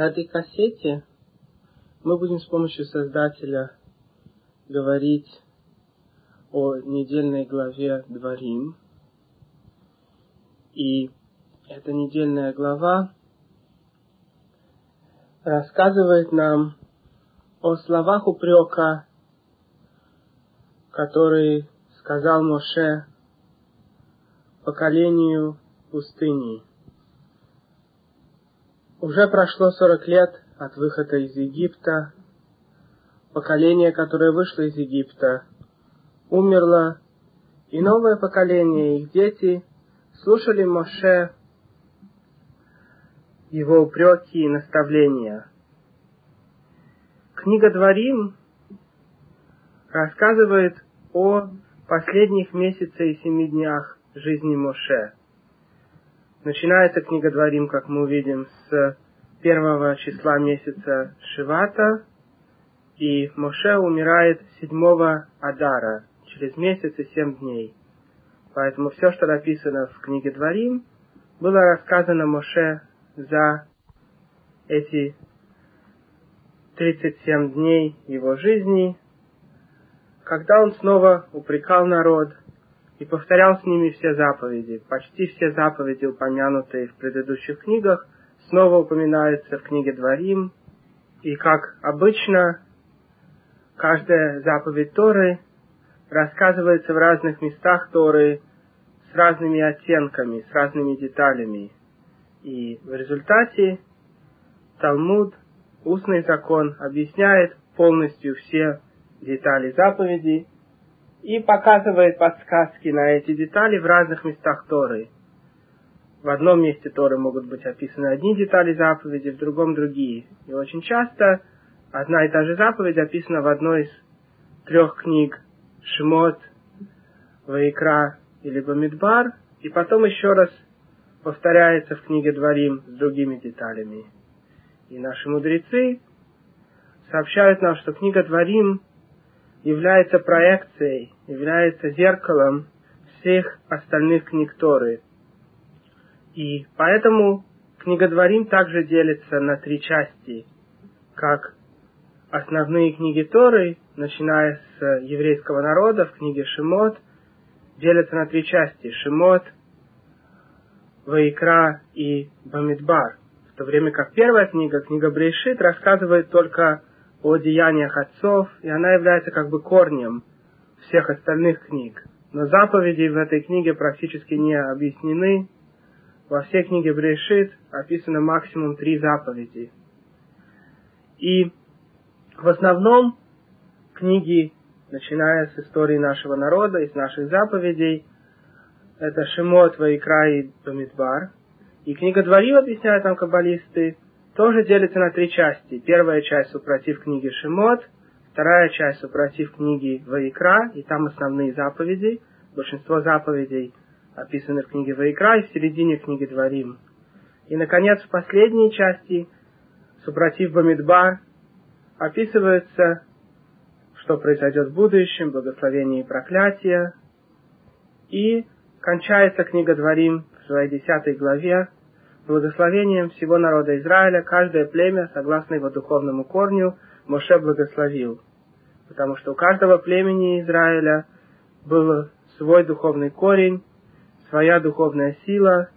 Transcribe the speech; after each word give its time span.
На 0.00 0.04
этой 0.04 0.24
кассете 0.24 1.04
мы 2.04 2.16
будем 2.16 2.38
с 2.38 2.46
помощью 2.46 2.86
создателя 2.86 3.76
говорить 4.66 5.28
о 6.52 6.76
недельной 6.76 7.44
главе 7.44 8.02
Дворим. 8.08 8.76
И 10.72 11.10
эта 11.68 11.92
недельная 11.92 12.54
глава 12.54 13.12
рассказывает 15.44 16.32
нам 16.32 16.76
о 17.60 17.76
словах 17.76 18.26
упрека, 18.26 19.06
которые 20.92 21.68
сказал 21.98 22.42
Моше 22.42 23.04
поколению 24.64 25.58
пустыни. 25.90 26.69
Уже 29.00 29.28
прошло 29.28 29.70
сорок 29.70 30.06
лет 30.06 30.30
от 30.58 30.76
выхода 30.76 31.16
из 31.16 31.34
Египта. 31.34 32.12
Поколение, 33.32 33.92
которое 33.92 34.30
вышло 34.30 34.60
из 34.60 34.76
Египта, 34.76 35.44
умерло, 36.28 37.00
и 37.70 37.80
новое 37.80 38.16
поколение, 38.16 39.00
их 39.00 39.10
дети, 39.12 39.64
слушали 40.22 40.64
Моше 40.64 41.30
его 43.50 43.80
упреки 43.80 44.40
и 44.40 44.48
наставления. 44.48 45.46
Книга 47.36 47.72
Дворим 47.72 48.36
рассказывает 49.88 50.76
о 51.14 51.48
последних 51.88 52.52
месяцах 52.52 53.00
и 53.00 53.18
семи 53.22 53.48
днях 53.48 53.98
жизни 54.14 54.56
Моше. 54.56 55.14
Начинается 56.42 57.02
книга 57.02 57.30
Дворим, 57.30 57.68
как 57.68 57.86
мы 57.90 58.04
увидим, 58.04 58.46
с 58.46 58.96
первого 59.42 59.94
числа 59.96 60.38
месяца 60.38 61.14
Шивата, 61.34 62.06
и 62.96 63.30
Моше 63.36 63.76
умирает 63.76 64.40
седьмого 64.58 65.26
Адара, 65.38 66.04
через 66.28 66.56
месяц 66.56 66.94
и 66.96 67.04
семь 67.14 67.36
дней. 67.36 67.74
Поэтому 68.54 68.88
все, 68.88 69.12
что 69.12 69.26
написано 69.26 69.88
в 69.88 70.00
книге 70.00 70.30
Дворим, 70.30 70.86
было 71.40 71.60
рассказано 71.60 72.24
Моше 72.24 72.80
за 73.16 73.66
эти 74.68 75.14
37 76.76 77.52
дней 77.52 77.96
его 78.06 78.36
жизни, 78.36 78.96
когда 80.24 80.62
он 80.62 80.72
снова 80.76 81.26
упрекал 81.34 81.84
народ 81.84 82.32
и 83.00 83.06
повторял 83.06 83.58
с 83.58 83.64
ними 83.64 83.90
все 83.90 84.14
заповеди. 84.14 84.82
Почти 84.88 85.26
все 85.28 85.52
заповеди, 85.52 86.04
упомянутые 86.04 86.88
в 86.88 86.94
предыдущих 86.96 87.60
книгах, 87.60 88.06
снова 88.50 88.76
упоминаются 88.76 89.58
в 89.58 89.62
книге 89.62 89.94
Дворим, 89.94 90.52
и 91.22 91.34
как 91.34 91.78
обычно, 91.82 92.60
каждая 93.76 94.40
заповедь 94.42 94.92
Торы 94.92 95.38
рассказывается 96.10 96.92
в 96.92 96.98
разных 96.98 97.40
местах 97.40 97.88
Торы 97.90 98.42
с 99.10 99.14
разными 99.14 99.60
оттенками, 99.60 100.44
с 100.50 100.52
разными 100.52 100.96
деталями. 100.96 101.72
И 102.42 102.80
в 102.84 102.94
результате 102.94 103.78
Талмуд, 104.78 105.34
устный 105.84 106.22
закон, 106.24 106.76
объясняет 106.78 107.56
полностью 107.76 108.34
все 108.34 108.80
детали 109.22 109.72
заповедей 109.72 110.46
и 111.22 111.38
показывает 111.40 112.18
подсказки 112.18 112.88
на 112.88 113.12
эти 113.12 113.34
детали 113.34 113.78
в 113.78 113.86
разных 113.86 114.24
местах 114.24 114.66
Торы. 114.68 115.08
В 116.22 116.28
одном 116.28 116.62
месте 116.62 116.90
Торы 116.90 117.18
могут 117.18 117.46
быть 117.46 117.64
описаны 117.64 118.08
одни 118.08 118.36
детали 118.36 118.74
заповеди, 118.74 119.30
в 119.30 119.38
другом 119.38 119.74
другие. 119.74 120.26
И 120.46 120.52
очень 120.52 120.82
часто 120.82 121.40
одна 121.92 122.24
и 122.24 122.28
та 122.28 122.44
же 122.44 122.56
заповедь 122.56 122.98
описана 122.98 123.42
в 123.42 123.46
одной 123.46 123.82
из 123.82 123.90
трех 124.66 124.96
книг 124.96 125.40
Шмот, 125.82 126.38
Ваикра 127.46 128.18
или 128.42 128.60
Бамидбар, 128.60 129.32
и 129.60 129.68
потом 129.68 130.04
еще 130.04 130.32
раз 130.32 130.50
повторяется 131.22 131.96
в 131.96 132.02
книге 132.02 132.32
Дворим 132.32 132.82
с 132.86 132.98
другими 132.98 133.36
деталями. 133.36 134.04
И 134.88 134.98
наши 134.98 135.28
мудрецы 135.28 136.00
сообщают 137.10 137.60
нам, 137.62 137.76
что 137.76 137.92
книга 137.92 138.22
Дворим 138.24 138.82
является 139.62 140.18
проекцией, 140.18 141.12
является 141.26 141.90
зеркалом 141.90 142.66
всех 143.20 143.58
остальных 143.68 144.24
книг 144.24 144.54
Торы. 144.58 145.00
И 146.34 146.66
поэтому 146.76 147.44
книга 147.78 148.08
Дворим 148.08 148.46
также 148.46 148.84
делится 148.84 149.40
на 149.40 149.56
три 149.56 149.80
части, 149.80 150.46
как 151.14 151.54
основные 152.30 152.92
книги 152.92 153.22
Торы, 153.22 153.76
начиная 153.96 154.60
с 154.78 155.00
еврейского 155.02 155.60
народа 155.60 156.06
в 156.06 156.12
книге 156.12 156.44
Шимот, 156.44 156.96
делятся 157.78 158.14
на 158.14 158.26
три 158.26 158.44
части. 158.44 158.90
Шимот– 158.90 159.42
Ваикра 161.06 161.80
и 161.94 162.28
Бамидбар, 162.44 163.16
в 163.52 163.56
то 163.56 163.64
время 163.64 163.90
как 163.90 164.12
первая 164.12 164.46
книга, 164.46 164.80
книга 164.80 165.10
Брейшит, 165.10 165.60
рассказывает 165.60 166.30
только 166.30 166.82
о 167.22 167.36
деяниях 167.36 167.96
отцов, 167.96 168.48
и 168.62 168.68
она 168.68 168.92
является 168.92 169.30
как 169.30 169.50
бы 169.50 169.60
корнем 169.60 170.22
всех 170.88 171.10
остальных 171.10 171.66
книг. 171.66 172.02
Но 172.32 172.46
заповеди 172.46 173.08
в 173.08 173.16
этой 173.16 173.42
книге 173.42 173.74
практически 173.74 174.34
не 174.34 174.54
объяснены. 174.54 175.48
Во 176.28 176.42
всей 176.42 176.62
книге 176.62 176.94
Брейшит 176.94 177.52
описано 177.72 178.20
максимум 178.20 178.76
три 178.76 178.98
заповеди. 178.98 179.72
И 181.18 181.52
в 182.38 182.48
основном 182.48 183.18
книги, 183.94 184.52
начиная 184.90 185.48
с 185.48 185.58
истории 185.58 185.98
нашего 185.98 186.36
народа, 186.36 186.78
из 186.78 186.94
наших 186.94 187.28
заповедей, 187.28 188.06
это 188.98 189.24
Шимот, 189.34 189.78
Ваикра 189.78 190.30
и 190.30 190.50
Бамидбар. 190.64 191.30
И 191.84 191.94
книга 191.94 192.22
Дворим, 192.22 192.56
объясняют 192.56 193.04
нам 193.04 193.16
каббалисты, 193.16 193.96
тоже 194.40 194.64
делится 194.64 194.98
на 194.98 195.10
три 195.10 195.28
части. 195.28 195.80
Первая 195.80 196.22
часть 196.22 196.48
супротив 196.48 197.00
книги 197.00 197.28
Шимот, 197.28 197.86
вторая 198.32 198.70
часть 198.70 199.00
супротив 199.00 199.52
книги 199.54 200.02
Ваикра, 200.06 200.70
и 200.72 200.82
там 200.82 201.04
основные 201.08 201.52
заповеди. 201.52 202.22
Большинство 202.56 203.02
заповедей 203.02 203.74
описаны 204.16 204.62
в 204.62 204.68
книге 204.68 204.94
Ваикра 204.94 205.40
и 205.40 205.42
в 205.42 205.50
середине 205.50 205.98
книги 205.98 206.24
Дворим. 206.24 206.78
И, 207.48 207.56
наконец, 207.58 208.00
в 208.00 208.08
последней 208.08 208.72
части, 208.72 209.28
супротив 210.06 210.52
Бамидбар, 210.52 211.18
описывается, 211.98 213.02
что 213.96 214.16
произойдет 214.16 214.68
в 214.68 214.74
будущем, 214.74 215.32
благословение 215.32 216.00
и 216.00 216.08
проклятие, 216.08 216.94
и 218.08 218.46
кончается 218.80 219.44
книга 219.44 219.74
Дворим 219.74 220.24
в 220.32 220.46
своей 220.46 220.70
десятой 220.70 221.14
главе 221.14 221.68
благословением 222.30 223.10
всего 223.10 223.38
народа 223.38 223.78
Израиля, 223.78 224.22
каждое 224.22 224.64
племя, 224.66 225.10
согласно 225.12 225.54
его 225.54 225.70
духовному 225.70 226.24
корню, 226.24 226.76
Моше 227.06 227.38
благословил. 227.38 228.20
Потому 228.88 229.16
что 229.16 229.32
у 229.32 229.34
каждого 229.34 229.78
племени 229.78 230.40
Израиля 230.42 231.06
был 231.66 232.08
свой 232.38 232.64
духовный 232.64 233.10
корень, 233.10 233.62
своя 234.30 234.60
духовная 234.60 235.16
сила, 235.26 235.68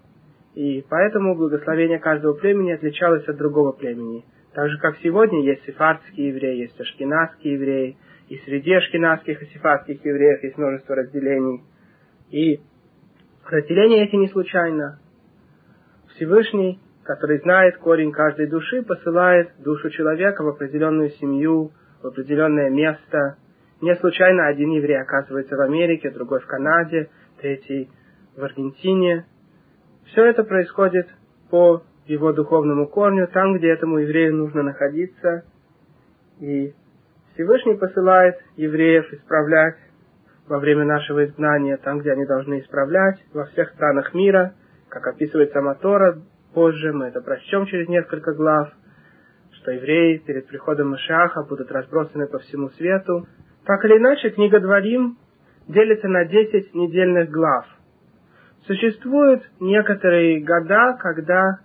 и 0.54 0.86
поэтому 0.88 1.36
благословение 1.36 2.00
каждого 2.00 2.34
племени 2.34 2.72
отличалось 2.72 3.28
от 3.28 3.38
другого 3.38 3.72
племени. 3.72 4.24
Так 4.54 4.70
же, 4.70 4.78
как 4.78 4.98
сегодня 4.98 5.44
есть 5.44 5.66
сефардские 5.66 6.30
евреи, 6.30 6.62
есть 6.62 6.80
ашкенадские 6.80 7.54
евреи, 7.54 7.98
и 8.30 8.38
среди 8.46 8.74
ашкенадских 8.74 9.42
и 9.42 9.46
сефардских 9.48 10.06
евреев 10.06 10.44
есть 10.44 10.58
множество 10.58 10.96
разделений. 10.96 11.64
И 12.30 12.62
Разделение 13.46 14.06
эти 14.06 14.16
не 14.16 14.30
случайно. 14.30 15.00
Всевышний, 16.24 16.80
который 17.04 17.40
знает 17.40 17.78
корень 17.80 18.14
каждой 18.14 18.48
души, 18.48 18.82
посылает 18.82 19.50
душу 19.60 19.90
человека 19.90 20.42
в 20.44 20.48
определенную 20.48 21.10
семью, 21.12 21.72
в 22.02 22.08
определенное 22.08 22.70
место. 22.70 23.36
Не 23.82 23.94
случайно 23.98 24.48
один 24.48 24.70
еврей 24.72 25.02
оказывается 25.02 25.58
в 25.58 25.60
Америке, 25.60 26.12
другой 26.12 26.40
в 26.40 26.48
Канаде, 26.48 27.10
третий 27.42 27.90
в 28.38 28.44
Аргентине. 28.44 29.26
Все 30.06 30.24
это 30.26 30.46
происходит 30.46 31.08
по 31.50 31.84
его 32.06 32.32
духовному 32.32 32.88
корню, 32.88 33.28
там, 33.28 33.56
где 33.58 33.72
этому 33.72 33.98
еврею 33.98 34.36
нужно 34.36 34.64
находиться. 34.64 35.44
И 36.40 36.74
Всевышний 37.34 37.76
посылает 37.76 38.36
евреев 38.56 39.12
исправлять 39.12 39.76
во 40.48 40.60
время 40.60 40.86
нашего 40.86 41.26
изгнания, 41.26 41.76
там, 41.78 42.00
где 42.00 42.14
они 42.14 42.26
должны 42.26 42.62
исправлять, 42.62 43.22
во 43.34 43.46
всех 43.48 43.72
странах 43.72 44.14
мира, 44.14 44.54
как 44.94 45.08
описывает 45.08 45.52
сама 45.52 45.74
Тора, 45.74 46.22
позже 46.54 46.94
мы 46.94 47.06
это 47.06 47.20
прочтем 47.20 47.66
через 47.66 47.90
несколько 47.90 48.32
глав, 48.34 48.72
что 49.54 49.72
евреи 49.72 50.18
перед 50.20 50.46
приходом 50.46 50.92
Машаха 50.92 51.42
будут 51.42 51.72
разбросаны 51.72 52.28
по 52.28 52.38
всему 52.38 52.70
свету. 52.70 53.26
Так 53.66 53.84
или 53.86 53.98
иначе, 53.98 54.30
книга 54.30 54.60
Дворим 54.60 55.18
делится 55.68 56.08
на 56.08 56.26
10 56.26 56.76
недельных 56.76 57.32
глав. 57.32 57.66
Существуют 58.68 59.42
некоторые 59.60 60.42
года, 60.42 60.96
когда 61.00 61.60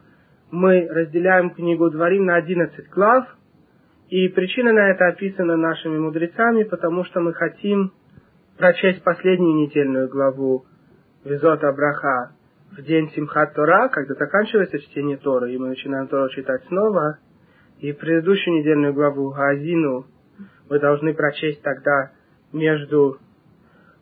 мы 0.50 0.88
разделяем 0.88 1.50
книгу 1.50 1.90
Дворим 1.90 2.25
на 2.25 2.36
11 2.36 2.88
глав, 2.88 3.26
и 4.08 4.28
причина 4.28 4.72
на 4.72 4.90
это 4.90 5.06
описана 5.08 5.58
нашими 5.58 5.98
мудрецами, 5.98 6.62
потому 6.62 7.04
что 7.04 7.20
мы 7.20 7.34
хотим 7.34 7.92
прочесть 8.56 9.04
последнюю 9.04 9.66
недельную 9.66 10.08
главу 10.08 10.64
Визота 11.25 11.70
Браха 11.72 12.38
в 12.76 12.82
день 12.82 13.10
Симхат 13.10 13.54
Тора, 13.54 13.88
когда 13.88 14.14
заканчивается 14.14 14.78
чтение 14.78 15.16
Торы, 15.16 15.52
и 15.52 15.58
мы 15.58 15.68
начинаем 15.68 16.08
Тору 16.08 16.28
читать 16.30 16.64
снова, 16.68 17.18
и 17.80 17.92
предыдущую 17.92 18.58
недельную 18.58 18.92
главу 18.92 19.30
Газину 19.30 20.06
мы 20.68 20.78
должны 20.78 21.14
прочесть 21.14 21.62
тогда 21.62 22.12
между 22.52 23.18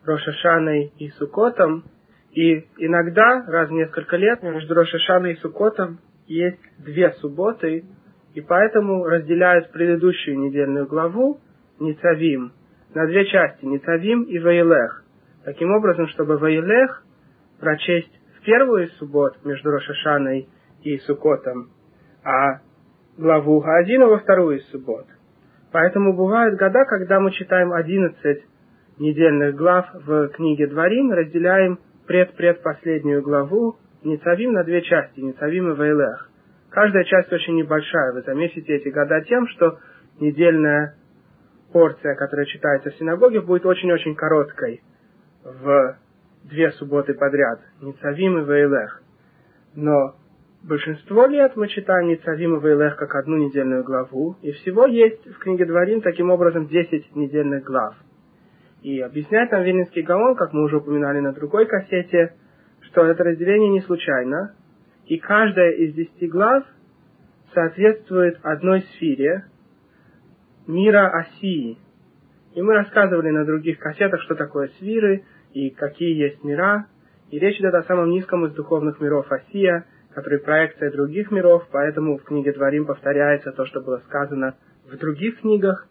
Рошашаной 0.05 0.93
и 0.97 1.09
Сукотом, 1.11 1.83
и 2.31 2.67
иногда, 2.77 3.45
раз 3.47 3.69
в 3.69 3.73
несколько 3.73 4.17
лет, 4.17 4.43
между 4.43 4.73
Рошашаной 4.73 5.33
и 5.33 5.37
Сукотом 5.37 5.99
есть 6.27 6.59
две 6.77 7.11
субботы, 7.13 7.85
и 8.33 8.41
поэтому 8.41 9.05
разделяют 9.05 9.71
предыдущую 9.71 10.39
недельную 10.39 10.87
главу 10.87 11.39
Ницавим 11.79 12.51
на 12.93 13.05
две 13.07 13.25
части, 13.25 13.65
Ницавим 13.65 14.23
и 14.23 14.37
Ваилех. 14.39 15.03
Таким 15.45 15.71
образом, 15.71 16.07
чтобы 16.09 16.37
Ваилех 16.37 17.03
прочесть 17.59 18.16
первую 18.47 18.87
субботу 18.91 19.37
между 19.43 19.71
Рошашаной 19.71 20.47
и 20.81 20.97
Сукотом, 20.99 21.69
а 22.23 22.61
главу 23.17 23.59
Гаазина 23.59 24.07
во 24.07 24.19
вторую 24.19 24.61
субботу. 24.71 25.09
Поэтому 25.73 26.15
бывают 26.15 26.57
года, 26.57 26.85
когда 26.85 27.19
мы 27.19 27.31
читаем 27.31 27.73
11 27.73 28.45
недельных 28.99 29.53
глав 29.53 29.85
в 29.93 30.29
книге 30.29 30.67
Дворим, 30.67 31.11
разделяем 31.11 31.79
пред-предпоследнюю 32.07 33.21
главу 33.21 33.75
Ницавим 34.05 34.53
на 34.53 34.63
две 34.63 34.81
части, 34.81 35.19
Ницавим 35.19 35.73
и 35.73 35.75
Вейлех. 35.75 36.29
Каждая 36.69 37.03
часть 37.03 37.33
очень 37.33 37.55
небольшая. 37.55 38.13
Вы 38.13 38.21
заметите 38.21 38.75
эти 38.75 38.87
года 38.87 39.19
тем, 39.27 39.45
что 39.49 39.79
недельная 40.21 40.95
порция, 41.73 42.15
которая 42.15 42.45
читается 42.45 42.91
в 42.91 42.95
синагоге, 42.95 43.41
будет 43.41 43.65
очень-очень 43.65 44.15
короткой 44.15 44.83
в 45.43 45.97
две 46.49 46.71
субботы 46.71 47.13
подряд. 47.13 47.61
Ницавим 47.81 48.39
и 48.39 48.45
Вейлех. 48.45 49.01
Но 49.75 50.15
большинство 50.63 51.25
лет 51.25 51.55
мы 51.55 51.67
читаем 51.67 52.07
Ницавим 52.07 52.57
и 52.57 52.61
Вейлех 52.61 52.97
как 52.97 53.15
одну 53.15 53.37
недельную 53.37 53.83
главу, 53.83 54.35
и 54.41 54.51
всего 54.51 54.85
есть 54.85 55.25
в 55.25 55.37
книге 55.39 55.65
Дворим 55.65 56.01
таким 56.01 56.29
образом 56.29 56.67
10 56.67 57.15
недельных 57.15 57.63
глав. 57.63 57.95
И 58.81 58.99
объясняет 59.01 59.51
нам 59.51 59.63
Вильнинский 59.63 60.03
Гаон, 60.03 60.35
как 60.35 60.53
мы 60.53 60.63
уже 60.63 60.77
упоминали 60.77 61.19
на 61.19 61.33
другой 61.33 61.65
кассете, 61.65 62.35
что 62.81 63.05
это 63.05 63.23
разделение 63.23 63.69
не 63.69 63.81
случайно, 63.81 64.55
и 65.05 65.17
каждая 65.17 65.71
из 65.71 65.93
десяти 65.93 66.27
глав 66.27 66.63
соответствует 67.53 68.39
одной 68.43 68.81
сфере 68.81 69.45
мира 70.67 71.09
Осии. 71.09 71.79
И 72.53 72.61
мы 72.61 72.73
рассказывали 72.73 73.29
на 73.29 73.45
других 73.45 73.79
кассетах, 73.79 74.21
что 74.21 74.35
такое 74.35 74.67
сферы 74.79 75.23
и 75.53 75.69
какие 75.69 76.15
есть 76.15 76.43
мира. 76.43 76.87
И 77.29 77.39
речь 77.39 77.59
идет 77.59 77.73
о 77.73 77.83
самом 77.83 78.09
низком 78.09 78.45
из 78.45 78.53
духовных 78.53 79.01
миров 79.01 79.31
Осия, 79.31 79.85
который 80.13 80.39
проекция 80.39 80.91
других 80.91 81.29
миров, 81.31 81.67
поэтому 81.71 82.17
в 82.17 82.23
книге 82.23 82.53
Дворим 82.53 82.85
повторяется 82.85 83.51
то, 83.51 83.65
что 83.65 83.81
было 83.81 84.01
сказано 84.07 84.55
в 84.89 84.97
других 84.97 85.41
книгах. 85.41 85.87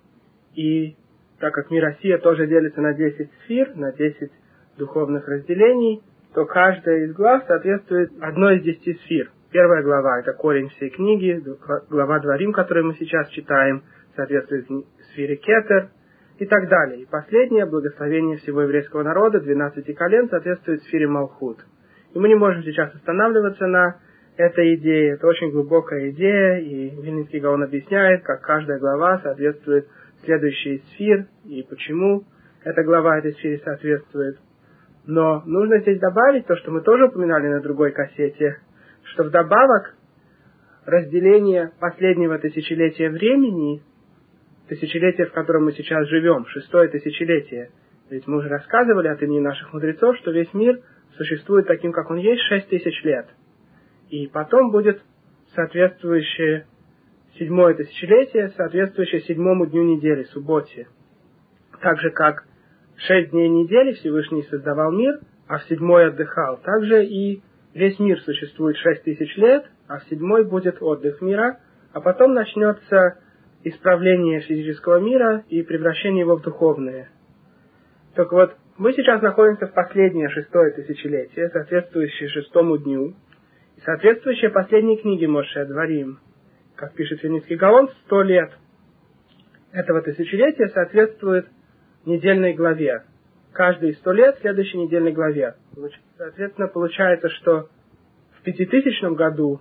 И 0.55 0.97
так 1.39 1.53
как 1.55 1.71
мир 1.71 1.85
Осия 1.85 2.19
тоже 2.19 2.47
делится 2.47 2.81
на 2.81 2.95
10 2.95 3.31
сфер, 3.45 3.77
на 3.77 3.93
10 3.93 4.31
духовных 4.79 5.29
разделений, 5.29 6.03
то 6.35 6.45
каждая 6.45 7.05
из 7.05 7.13
глав 7.15 7.45
соответствует 7.47 8.11
одной 8.21 8.59
из 8.59 8.63
десяти 8.63 8.95
сфер. 9.05 9.31
Первая 9.51 9.83
глава– 9.83 10.19
это 10.21 10.33
корень 10.33 10.69
всей 10.71 10.91
книги, 10.91 11.43
глава 11.89 12.19
Дворим, 12.19 12.53
которую 12.53 12.87
мы 12.87 12.95
сейчас 12.95 13.29
читаем, 13.29 13.85
соответствует 14.15 14.67
сфере 15.13 15.37
Кетер 15.37 15.89
и 16.39 16.47
так 16.47 16.69
далее. 16.69 17.03
И 17.03 17.07
последнее, 17.07 17.67
благословение 17.67 18.37
всего 18.39 18.63
еврейского 18.63 19.03
народа, 19.03 19.41
12 19.41 19.95
колен, 19.97 20.29
соответствует 20.29 20.83
сфере 20.83 21.07
Малхут. 21.07 21.59
И 22.15 22.19
мы 22.19 22.29
не 22.29 22.35
можем 22.35 22.63
сейчас 22.63 22.95
останавливаться 22.95 23.67
на 23.67 23.97
этой 24.37 24.75
идее. 24.75 25.15
Это 25.15 25.27
очень 25.27 25.51
глубокая 25.51 26.11
идея, 26.11 26.59
и 26.59 26.91
Вильнинский 26.91 27.41
Гаон 27.41 27.63
объясняет, 27.63 28.23
как 28.23 28.43
каждая 28.43 28.79
глава 28.79 29.19
соответствует 29.23 29.89
следующей 30.25 30.83
сфер, 30.93 31.27
и 31.45 31.63
почему 31.69 32.25
эта 32.65 32.83
глава 32.83 33.19
этой 33.19 33.33
сфере 33.35 33.61
соответствует. 33.65 34.39
Но 35.07 35.43
нужно 35.47 35.79
здесь 35.81 36.01
добавить 36.01 36.47
то, 36.47 36.57
что 36.57 36.71
мы 36.71 36.83
тоже 36.83 37.07
упоминали 37.07 37.49
на 37.49 37.61
другой 37.61 37.93
кассете, 37.93 38.59
что 39.05 39.25
вдобавок 39.25 39.95
разделение 40.85 41.71
последнего 41.81 42.39
тысячелетия 42.39 43.11
времени, 43.11 43.83
тысячелетия, 44.69 45.27
в 45.27 45.33
котором 45.33 45.65
мы 45.65 45.73
сейчас 45.73 46.07
живем, 46.09 46.47
шестое 46.47 46.89
тысячелетие, 46.89 47.71
ведь 48.11 48.27
мы 48.27 48.39
уже 48.39 48.49
рассказывали 48.49 49.09
от 49.09 49.23
имени 49.23 49.41
наших 49.41 49.73
мудрецов, 49.73 50.17
что 50.19 50.31
весь 50.31 50.53
мир 50.55 50.81
существует 51.17 51.67
таким, 51.67 51.93
как 51.93 52.11
он 52.11 52.19
есть, 52.19 52.43
шесть 52.43 52.69
тысяч 52.69 53.03
лет. 53.05 53.27
И 54.11 54.29
потом 54.29 54.71
будет 54.71 55.03
соответствующее 55.55 56.67
седьмое 57.39 57.75
тысячелетие, 57.75 58.51
соответствующее 58.51 59.23
седьмому 59.23 59.67
дню 59.67 59.83
недели, 59.83 60.25
субботе. 60.25 60.89
Так 61.81 62.01
же, 62.01 62.11
как 62.11 62.45
шесть 62.97 63.31
дней 63.31 63.49
недели 63.49 63.93
Всевышний 63.95 64.43
создавал 64.45 64.93
мир, 64.93 65.19
а 65.49 65.59
в 65.59 65.65
седьмой 65.65 66.09
отдыхал. 66.09 66.59
Также 66.59 67.05
и 67.05 67.43
весь 67.75 67.99
мир 67.99 68.21
существует 68.21 68.77
шесть 68.79 69.03
тысяч 69.05 69.37
лет, 69.37 69.67
а 69.89 69.99
в 69.99 70.05
седьмой 70.05 70.45
будет 70.45 70.79
отдых 70.81 71.21
мира, 71.21 71.61
а 71.93 72.01
потом 72.01 72.35
начнется 72.35 73.19
исправление 73.65 74.41
физического 74.41 75.01
мира 75.01 75.45
и 75.49 75.63
превращение 75.63 76.21
его 76.21 76.37
в 76.37 76.43
духовное. 76.43 77.11
Так 78.15 78.33
вот, 78.33 78.55
мы 78.79 78.93
сейчас 78.93 79.23
находимся 79.23 79.67
в 79.67 79.75
последнее 79.75 80.29
шестое 80.29 80.73
тысячелетие, 80.73 81.49
соответствующее 81.51 82.29
шестому 82.29 82.79
дню, 82.79 83.15
и 83.77 83.81
соответствующее 83.81 84.51
последней 84.51 84.97
книге 84.97 85.29
Моше 85.29 85.65
Дворим. 85.67 86.19
Как 86.77 86.95
пишет 86.95 87.21
Финицкий 87.21 87.57
Гаон, 87.57 87.89
сто 88.05 88.23
лет 88.23 88.51
этого 89.73 90.03
тысячелетия 90.03 90.69
соответствует 90.69 91.47
недельной 92.05 92.55
главе. 92.55 93.03
Каждые 93.53 93.95
сто 93.95 94.13
лет 94.13 94.39
следующей 94.41 94.79
недельной 94.79 95.13
главе. 95.13 95.55
Соответственно, 96.17 96.69
получается, 96.69 97.29
что 97.31 97.69
в 98.39 98.43
пятитысячном 98.43 99.15
году 99.15 99.61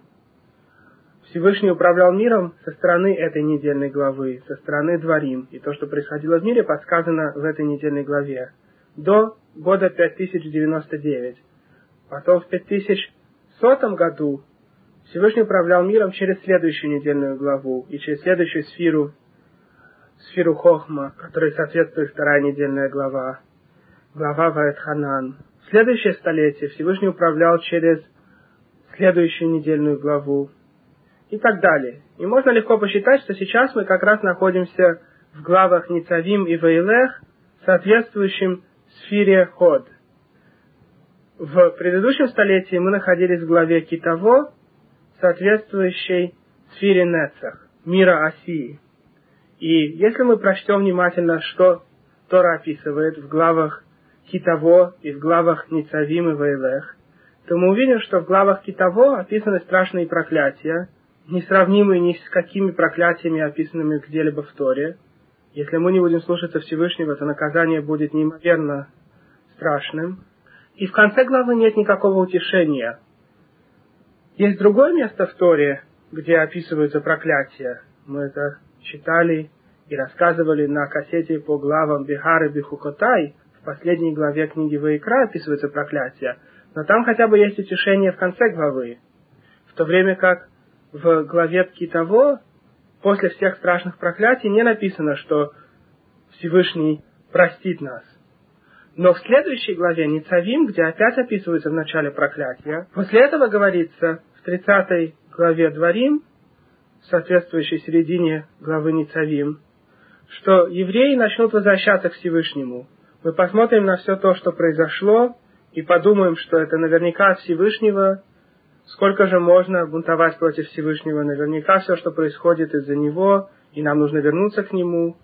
Всевышний 1.29 1.71
управлял 1.71 2.11
миром 2.13 2.53
со 2.63 2.71
стороны 2.71 3.15
этой 3.15 3.41
недельной 3.41 3.89
главы, 3.89 4.41
со 4.47 4.55
стороны 4.55 4.99
Дворим. 4.99 5.47
И 5.51 5.59
то, 5.59 5.73
что 5.73 5.87
происходило 5.87 6.39
в 6.39 6.43
мире, 6.43 6.63
подсказано 6.63 7.33
в 7.35 7.43
этой 7.43 7.65
недельной 7.65 8.03
главе. 8.03 8.51
До 8.95 9.37
года 9.55 9.89
5099. 9.89 11.37
Потом 12.09 12.41
в 12.41 12.47
5100 12.47 13.95
году 13.95 14.43
Всевышний 15.05 15.41
управлял 15.41 15.83
миром 15.83 16.11
через 16.11 16.41
следующую 16.43 16.95
недельную 16.95 17.37
главу 17.37 17.85
и 17.89 17.97
через 17.99 18.21
следующую 18.21 18.63
сферу 18.63 19.11
сферу 20.29 20.55
Хохма, 20.55 21.13
которой 21.17 21.51
соответствует 21.51 22.11
вторая 22.11 22.41
недельная 22.41 22.89
глава, 22.89 23.41
глава 24.13 24.51
Ваэтханан. 24.51 25.35
В 25.65 25.69
следующее 25.69 26.13
столетие 26.13 26.69
Всевышний 26.69 27.09
управлял 27.09 27.59
через 27.59 27.99
следующую 28.95 29.51
недельную 29.51 29.99
главу 29.99 30.49
и 31.29 31.37
так 31.37 31.59
далее. 31.59 32.01
И 32.17 32.25
можно 32.25 32.51
легко 32.51 32.77
посчитать, 32.77 33.21
что 33.21 33.33
сейчас 33.33 33.73
мы 33.75 33.85
как 33.85 34.03
раз 34.03 34.21
находимся 34.21 35.01
в 35.33 35.41
главах 35.41 35.89
Ницавим 35.89 36.45
и 36.45 36.57
Ваилех, 36.57 37.21
соответствующим 37.65 38.63
сфере 39.01 39.45
Ход. 39.45 39.87
В 41.37 41.71
предыдущем 41.71 42.27
столетии 42.29 42.77
мы 42.77 42.91
находились 42.91 43.41
в 43.41 43.47
главе 43.47 43.81
Китаво, 43.81 44.53
соответствующей 45.19 46.33
сфере 46.75 47.03
Нецах, 47.05 47.67
мира 47.83 48.25
Осии. 48.27 48.79
И 49.59 49.67
если 49.97 50.23
мы 50.23 50.37
прочтем 50.37 50.79
внимательно, 50.79 51.41
что 51.41 51.83
Тора 52.29 52.55
описывает 52.55 53.17
в 53.17 53.27
главах 53.27 53.83
Китаво 54.31 54.95
и 55.01 55.11
в 55.11 55.19
главах 55.19 55.69
Ницавим 55.71 56.31
и 56.31 56.37
Вейлех, 56.37 56.95
то 57.47 57.57
мы 57.57 57.69
увидим, 57.69 57.99
что 58.01 58.21
в 58.21 58.25
главах 58.25 58.63
Китаво 58.63 59.19
описаны 59.19 59.59
страшные 59.59 60.07
проклятия, 60.07 60.89
несравнимые 61.27 61.99
ни 61.99 62.13
с 62.13 62.29
какими 62.29 62.71
проклятиями, 62.71 63.41
описанными 63.41 63.99
где-либо 63.99 64.43
в 64.43 64.51
Торе. 64.53 64.97
Если 65.53 65.77
мы 65.77 65.91
не 65.91 65.99
будем 65.99 66.21
слушаться 66.21 66.59
Всевышнего, 66.59 67.15
то 67.15 67.25
наказание 67.25 67.81
будет 67.81 68.13
неимоверно 68.13 68.89
страшным. 69.55 70.25
И 70.75 70.85
в 70.87 70.91
конце 70.91 71.23
главы 71.23 71.55
нет 71.55 71.77
никакого 71.77 72.23
утешения. 72.23 72.99
Есть 74.37 74.59
другое 74.59 74.93
место 74.93 75.25
в 75.27 75.33
Торе, 75.35 75.83
где 76.11 76.37
описываются 76.37 76.99
проклятия. 76.99 77.81
Мы 78.05 78.23
это 78.23 78.59
читали 78.81 79.49
и 79.87 79.95
рассказывали 79.95 80.65
на 80.67 80.87
кассете 80.87 81.39
по 81.39 81.57
главам 81.57 82.05
Бихары 82.05 82.49
Бихукотай, 82.49 83.35
в 83.61 83.65
последней 83.65 84.13
главе 84.13 84.47
книги 84.47 84.75
Ваикра 84.75 85.23
описывается 85.23 85.69
проклятие, 85.69 86.37
но 86.75 86.83
там 86.83 87.03
хотя 87.05 87.27
бы 87.27 87.37
есть 87.39 87.57
утешение 87.57 88.11
в 88.11 88.17
конце 88.17 88.49
главы, 88.49 88.99
в 89.67 89.73
то 89.73 89.85
время 89.85 90.15
как 90.15 90.49
в 90.95 91.23
главе 91.23 91.63
того 91.91 92.39
после 93.01 93.29
всех 93.29 93.57
страшных 93.57 93.97
проклятий 93.97 94.49
не 94.49 94.63
написано, 94.63 95.15
что 95.17 95.51
Всевышний 96.37 97.03
простит 97.31 97.81
нас. 97.81 98.03
Но 98.95 99.13
в 99.13 99.19
следующей 99.19 99.73
главе 99.73 100.07
Ницавим, 100.07 100.67
где 100.67 100.83
опять 100.83 101.17
описывается 101.17 101.69
в 101.69 101.73
начале 101.73 102.11
проклятия, 102.11 102.87
после 102.93 103.25
этого 103.25 103.47
говорится 103.47 104.23
в 104.39 104.43
30 104.43 105.13
главе 105.31 105.69
Дворим, 105.71 106.23
соответствующей 107.09 107.79
середине 107.79 108.47
главы 108.61 108.93
Ницавим, 108.93 109.59
что 110.29 110.67
евреи 110.67 111.15
начнут 111.15 111.51
возвращаться 111.51 112.09
к 112.09 112.13
Всевышнему. 112.13 112.87
Мы 113.23 113.33
посмотрим 113.33 113.85
на 113.85 113.97
все 113.97 114.15
то, 114.15 114.33
что 114.35 114.53
произошло, 114.53 115.35
и 115.73 115.81
подумаем, 115.81 116.37
что 116.37 116.57
это 116.57 116.77
наверняка 116.77 117.31
от 117.31 117.39
Всевышнего, 117.39 118.23
сколько 118.85 119.27
же 119.27 119.39
можно 119.39 119.85
бунтовать 119.85 120.37
против 120.37 120.67
Всевышнего, 120.67 121.23
наверняка 121.23 121.79
все, 121.79 121.95
что 121.95 122.11
происходит 122.11 122.73
из-за 122.73 122.95
Него, 122.95 123.49
и 123.73 123.81
нам 123.81 123.99
нужно 123.99 124.19
вернуться 124.19 124.63
к 124.63 124.71
Нему. 124.71 125.17